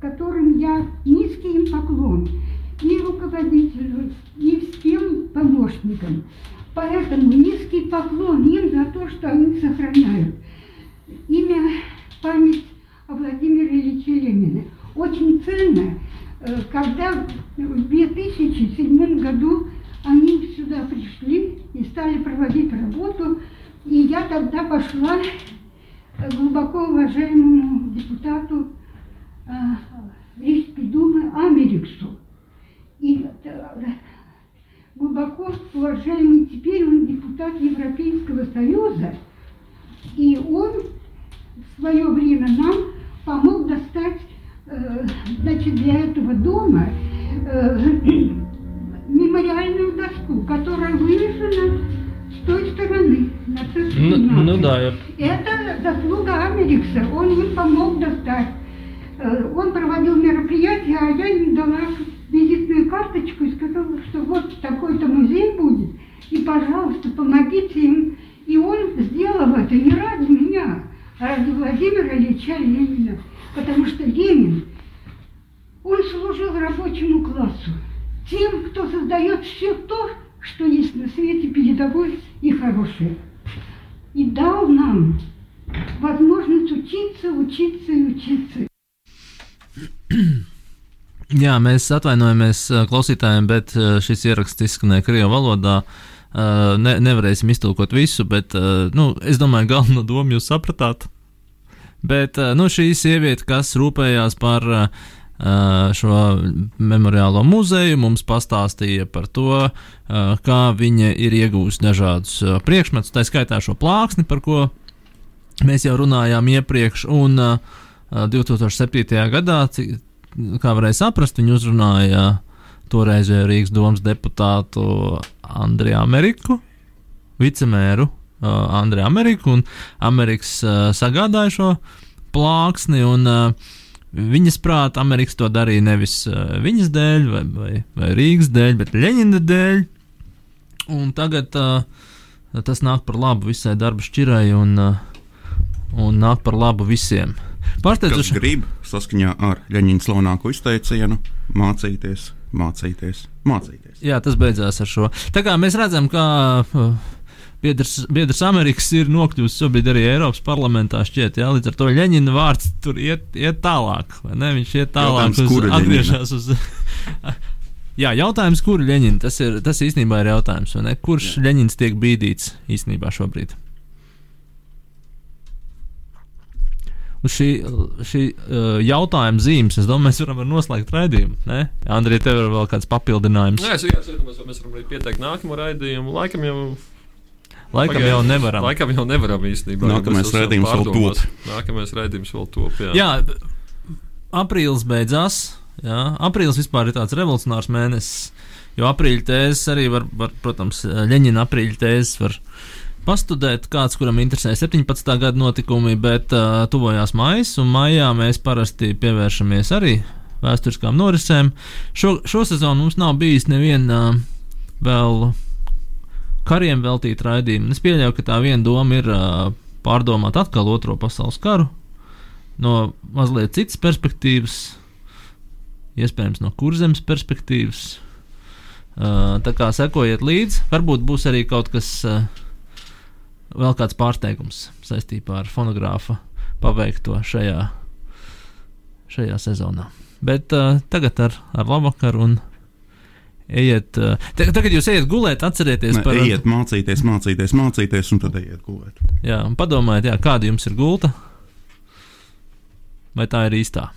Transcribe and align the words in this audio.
которым 0.00 0.58
я 0.58 0.86
низкий 1.04 1.56
им 1.56 1.72
поклон 1.72 2.28
и 2.80 2.98
руководителю, 2.98 4.12
и 4.36 4.72
всем 4.72 5.28
помощникам. 5.28 6.24
Поэтому 6.74 7.32
низкий 7.32 7.82
поклон 7.82 8.44
им 8.44 8.70
за 8.70 8.84
то, 8.86 9.08
что 9.08 9.30
они 9.30 9.60
сохраняют 9.60 10.36
имя, 11.28 11.70
память 12.22 12.64
о 13.08 13.14
Владимире 13.14 13.80
Ильиче 13.80 14.14
Ленине. 14.20 14.64
Очень 14.94 15.40
ценно, 15.44 15.98
когда 16.70 17.26
в 17.56 17.88
2007 17.88 19.20
году 19.20 19.68
они 20.04 20.54
сюда 20.56 20.86
пришли 20.86 21.58
и 21.74 21.84
стали 21.84 22.18
проводить 22.18 22.72
работу 22.72 23.38
я 23.84 24.28
тогда 24.28 24.64
пошла 24.64 25.18
к 26.18 26.34
глубоко 26.34 26.84
уважаемому 26.84 27.90
депутату 27.90 28.68
э, 29.46 29.50
Рижской 30.38 30.84
думы 30.84 31.30
Америксу. 31.34 32.16
И 33.00 33.26
э, 33.44 33.76
глубоко 34.94 35.52
уважаемый 35.74 36.46
теперь 36.46 36.86
он 36.86 37.06
депутат 37.06 37.60
Европейского 37.60 38.44
Союза. 38.52 39.14
И 40.16 40.38
он 40.38 40.72
в 41.56 41.80
свое 41.80 42.06
время 42.08 42.48
нам 42.48 42.74
помог 43.24 43.66
достать, 43.66 44.20
э, 44.20 44.31
значит, 45.40 45.74
для 45.74 46.00
этого 46.00 46.34
дома 46.34 46.86
э, 47.46 47.78
мемориальную 49.08 49.92
доску, 49.92 50.42
которая 50.42 50.96
вывешена 50.96 51.78
с 52.30 52.46
той 52.46 52.70
стороны. 52.72 53.30
нацистской 53.46 54.18
Ну, 54.18 54.42
ну 54.42 54.56
да, 54.58 54.80
я 54.80 54.92
Это 55.18 55.82
заслуга 55.82 56.46
Америкса, 56.46 57.06
он 57.12 57.30
им 57.30 57.54
помог 57.54 58.00
достать. 58.00 58.48
Э, 59.18 59.52
Он 59.54 59.72
проводил 59.72 60.16
мероприятия, 60.16 60.98
а 61.00 61.10
я 61.10 61.28
им 61.28 61.54
дала 61.54 61.80
визитную 62.30 62.88
карточку 62.88 63.44
и 63.44 63.54
сказала, 63.54 63.98
что 64.08 64.20
вот 64.20 64.60
такой-то 64.60 65.06
музей 65.06 65.56
будет, 65.56 65.90
и, 66.30 66.38
пожалуйста, 66.38 67.10
помогите 67.10 67.80
им. 67.80 68.16
И 68.46 68.56
он 68.56 68.76
сделал 68.98 69.54
это 69.54 69.74
не 69.74 69.90
ради 69.90 70.30
меня, 70.30 70.82
ради 71.22 71.50
Владимира 71.50 72.16
Ильича 72.16 72.56
Ленина. 72.56 73.22
Потому 73.54 73.86
что 73.86 74.02
Ленин, 74.04 74.64
он 75.84 75.98
служил 76.10 76.58
рабочему 76.58 77.24
классу, 77.24 77.70
тем, 78.28 78.64
кто 78.70 78.90
создает 78.90 79.44
все 79.44 79.74
то, 79.74 80.10
что 80.40 80.64
есть 80.64 80.94
на 80.96 81.08
свете 81.08 81.48
передовой 81.48 82.18
и 82.40 82.52
хорошее. 82.52 83.16
И 84.14 84.24
дал 84.24 84.66
нам 84.66 85.20
возможность 86.00 86.72
учиться, 86.72 87.30
учиться 87.30 87.92
и 87.92 88.02
учиться. 88.04 88.58
Jā, 91.32 91.54
mēs 91.64 91.86
atvainojamies 91.96 92.58
uh, 92.68 92.82
klausītājiem, 92.90 93.46
bet 93.48 93.70
uh, 93.72 94.02
šis 94.04 94.26
ieraksts 94.28 94.60
izskanēja 94.66 95.06
Krievijas 95.06 95.30
valodā. 95.32 95.78
Uh, 95.80 96.12
Ne, 96.32 96.94
nevarēsim 97.04 97.50
iztulkot 97.52 97.92
visu, 97.92 98.24
bet 98.24 98.54
uh, 98.56 98.86
nu, 98.96 99.10
es 99.28 99.36
domāju, 99.36 99.68
galveno 99.74 100.00
domu 100.06 100.38
jūs 100.38 100.46
sapratāt. 100.48 101.04
Bet 102.00 102.40
uh, 102.40 102.54
nu, 102.56 102.70
šī 102.72 102.86
sieviete, 102.96 103.44
kas 103.48 103.74
rūpējās 103.76 104.38
par 104.40 104.68
šo 105.42 106.16
memoriālo 106.78 107.40
muzeju, 107.42 107.96
mums 107.98 108.20
pastāstīja 108.22 109.08
par 109.10 109.24
to, 109.26 109.64
kā 110.46 110.58
viņa 110.78 111.08
ir 111.18 111.34
iegūst 111.34 111.82
dažādus 111.82 112.36
priekšmetus, 112.62 113.10
tā 113.10 113.24
skaitā 113.26 113.58
šo 113.58 113.74
plāksni, 113.74 114.22
par 114.28 114.38
ko 114.44 114.68
mēs 115.66 115.88
jau 115.88 115.96
runājām 115.98 116.46
iepriekš. 116.52 117.08
Un 117.10 117.34
uh, 117.42 117.58
uh, 117.58 118.28
2007. 118.30 119.18
gadā, 119.32 119.58
kā 120.62 120.74
varēja 120.76 121.00
saprast, 121.04 121.40
viņa 121.40 121.56
uzrunāja 121.56 122.24
toreizējo 122.92 123.48
Rīgas 123.48 123.72
domas 123.72 124.02
deputātu 124.04 124.84
Andriju 125.58 125.98
Ameriku, 126.00 126.58
vicemēru 127.42 128.08
uh, 128.08 128.48
Andriju 128.80 129.06
Ameriku, 129.06 129.58
un 129.58 129.64
Amerikas 130.00 130.58
uh, 130.64 130.90
sagādāja 130.96 131.54
šo 131.58 131.70
plāksni. 132.34 133.04
Un, 133.06 133.28
uh, 133.28 133.78
Viņas 134.12 134.58
prātā 134.60 135.00
Amerikas 135.00 135.38
to 135.40 135.46
darīja 135.48 135.80
nevis 135.86 136.26
uh, 136.28 136.58
viņas 136.60 136.90
dēļ, 136.92 137.22
vai, 137.32 137.40
vai, 137.48 137.70
vai 137.96 138.10
Rīgas 138.18 138.50
dēļ, 138.52 138.74
bet 138.76 138.92
Leņķina 138.92 139.40
dēļ. 139.48 139.78
Un 140.92 141.14
tagad 141.16 141.56
uh, 141.56 141.86
tas 142.60 142.82
nāk 142.84 143.06
par 143.08 143.16
labu 143.16 143.48
visai 143.48 143.72
darba 143.80 144.04
šķirai 144.04 144.50
un, 144.52 144.76
uh, 144.76 145.00
un 145.96 146.20
nāk 146.20 146.44
par 146.44 146.58
labu 146.60 146.84
visiem. 146.84 147.32
Pārsteidzoši, 147.80 148.36
grib 148.36 148.68
saskaņā 148.84 149.32
ar 149.48 149.64
Leņķina 149.72 150.04
slavenāko 150.04 150.52
izteicienu 150.52 151.16
mācīties, 151.56 152.28
mācīties, 152.52 153.24
mācīties. 153.48 154.02
Jā, 154.04 154.20
tas 154.24 154.36
beidzās 154.38 154.80
ar 154.82 154.90
šo. 154.90 155.08
Tā 155.34 155.42
kā 155.46 155.56
mēs 155.60 155.76
redzam, 155.78 156.08
ka 156.12 156.24
uh, 156.62 157.12
biedrs, 157.62 157.94
biedrs 158.12 158.42
Amerikas 158.46 158.90
ir 158.96 159.10
nokļuvis 159.12 159.58
šobrīd 159.62 159.90
arī 159.92 160.04
Eiropas 160.10 160.42
parlamentā, 160.44 161.02
šķiet, 161.06 161.40
jā, 161.42 161.50
līdz 161.56 161.72
ar 161.72 161.78
to 161.78 161.88
Leņķina 161.90 162.36
vārds 162.36 162.72
tur 162.84 163.00
iet, 163.00 163.28
iet 163.38 163.62
tālāk, 163.64 164.18
vai 164.26 164.38
ne? 164.38 164.52
Viņš 164.58 164.76
iet 164.82 164.94
tālāk, 164.96 165.42
kura 165.50 165.74
atgriežas 165.78 166.34
uz. 166.38 166.52
Jā, 168.00 168.14
jautājums, 168.16 168.62
kur 168.64 168.80
Leņķina? 168.80 169.18
Tas, 169.20 169.36
ir, 169.44 169.58
tas 169.64 169.82
īstenībā 169.84 170.22
ir 170.22 170.30
jautājums, 170.32 170.72
vai 170.78 170.86
ne? 170.86 170.94
Kurš 170.96 171.34
Leņķins 171.44 171.76
tiek 171.76 171.98
bīdīts 172.00 172.54
īstenībā 172.72 173.12
šobrīd? 173.12 173.52
Uz 177.22 177.30
šī, 177.36 177.48
šī 178.02 178.20
uh, 178.34 178.80
jautājuma 178.82 179.38
zīmes, 179.44 179.76
es 179.78 179.86
domāju, 179.86 180.08
mēs 180.10 180.20
varam 180.24 180.40
ar 180.42 180.48
noslēgt 180.50 180.88
raidījumu. 180.90 181.36
Ne? 181.46 181.60
Andrija, 181.86 182.24
tev 182.24 182.40
ir 182.40 182.48
vēl 182.50 182.66
kāds 182.72 182.88
papildinājums. 182.90 183.62
Nē, 183.62 183.76
es 183.76 183.84
vienkārši 183.86 184.16
domāju, 184.16 184.38
ka 184.40 184.48
mēs 184.48 184.58
varam 184.64 184.74
arī 184.74 184.82
pieteikt 184.90 185.22
nākamo 185.22 185.58
raidījumu. 185.60 186.16
Laikam 186.16 186.48
jau, 186.48 186.56
Laikam 187.72 187.96
Pagaid- 188.02 188.10
jau 188.10 188.20
nevaram. 188.26 188.64
Laikam 188.66 188.90
jau 188.92 189.04
nevaram 189.08 189.46
īstenībā. 189.48 189.88
Nākamais 189.88 190.28
raidījums 190.34 190.68
vēl 190.68 190.82
pārdomās. 190.84 191.22
Nākamais 191.48 191.94
raidījums 191.96 192.32
vēl 192.34 192.48
top. 192.52 192.82
Jā. 192.82 192.90
Jā, 192.98 193.08
aprīlis 194.42 194.84
beidzās. 194.88 195.38
Jā, 195.82 196.00
aprīlis 196.20 196.58
vispār 196.60 196.90
ir 196.90 196.96
tāds 196.98 197.14
revolucionārs 197.16 197.70
mēnesis. 197.72 198.32
Jo 198.76 198.86
aprīļa 198.88 199.24
tēzes 199.28 199.66
arī 199.72 199.86
var, 199.92 200.04
var 200.16 200.30
protams, 200.44 200.82
Leņķina 200.84 201.42
aprīļa 201.46 201.78
tēzes 201.80 202.14
var 202.20 202.36
pastudēt, 203.06 203.68
kāds, 203.72 203.98
kuram 204.00 204.20
interesē 204.22 204.54
17. 204.58 205.12
gada 205.20 205.38
notikumi, 205.38 205.94
bet 206.00 206.32
uh, 206.36 206.64
tuvojās 206.72 207.14
maijs, 207.18 207.56
un 207.62 207.70
maijā 207.72 208.10
mēs 208.16 208.40
parasti 208.42 208.92
pievēršamies 208.98 209.72
arī 209.76 209.96
vēsturiskām 210.42 210.96
norisēm. 210.98 211.52
Šo, 211.94 212.16
šo 212.28 212.44
sezonu 212.48 212.84
mums 212.84 212.98
nav 213.00 213.16
bijis 213.20 213.48
neviena 213.50 214.00
uh, 214.12 214.22
vēl 214.82 215.30
kariem 216.48 216.82
veltīta 216.82 217.28
raidījuma. 217.28 217.74
Es 217.74 217.82
pieļauju, 217.82 218.16
ka 218.16 218.26
tā 218.32 218.40
viena 218.42 218.62
doma 218.66 218.98
ir 218.98 219.10
uh, 219.10 219.52
pārdomāt 219.86 220.38
atkal 220.38 220.70
Otro 220.70 220.98
pasaules 220.98 221.38
karu 221.42 221.68
no 222.62 222.92
mazliet 223.14 223.56
citas 223.56 223.78
perspektīvas, 223.80 224.56
iespējams, 225.98 226.42
no 226.44 226.52
kurzemes 226.56 227.02
perspektīvas. 227.04 227.82
Uh, 228.92 229.38
tā 229.44 229.54
kā 229.56 229.70
sekojiet 229.72 230.20
līdzi, 230.24 230.66
varbūt 230.72 231.04
būs 231.08 231.24
arī 231.30 231.46
kaut 231.48 231.70
kas, 231.72 231.88
uh, 232.04 232.26
vēl 233.58 233.74
kāds 233.78 233.96
pārsteigums 233.98 234.66
saistībā 234.86 235.42
ar 235.42 235.50
fonogrāfa 235.50 236.18
paveikto 236.62 237.18
šajā, 237.26 237.66
šajā 239.12 239.38
sezonā. 239.42 239.88
Bet 240.22 240.54
uh, 240.54 240.78
tagad 240.92 241.18
ar, 241.24 241.36
ar 241.58 241.68
labvakaru 241.68 242.26
un 242.28 242.36
ejiet. 243.50 243.98
Uh, 243.98 244.30
tagad, 244.38 244.70
jūs 244.70 244.88
ejat 244.92 245.08
gulēt, 245.10 245.42
atcerieties 245.46 245.98
Ne, 245.98 246.04
par 246.06 246.20
ejiet 246.20 246.46
mācīties, 246.48 247.02
mācīties, 247.06 247.56
mācīties, 247.58 248.12
un 248.14 248.22
tad 248.22 248.38
ejiet 248.38 248.62
gulēt. 248.66 249.02
Jā, 249.26 249.42
un 249.46 249.58
padomājiet, 249.58 250.12
jā, 250.12 250.18
kāda 250.22 250.48
jums 250.48 250.68
ir 250.70 250.78
gulta? 250.78 251.12
Vai 253.18 253.26
tā 253.28 253.44
ir 253.48 253.58
īstā? 253.58 253.90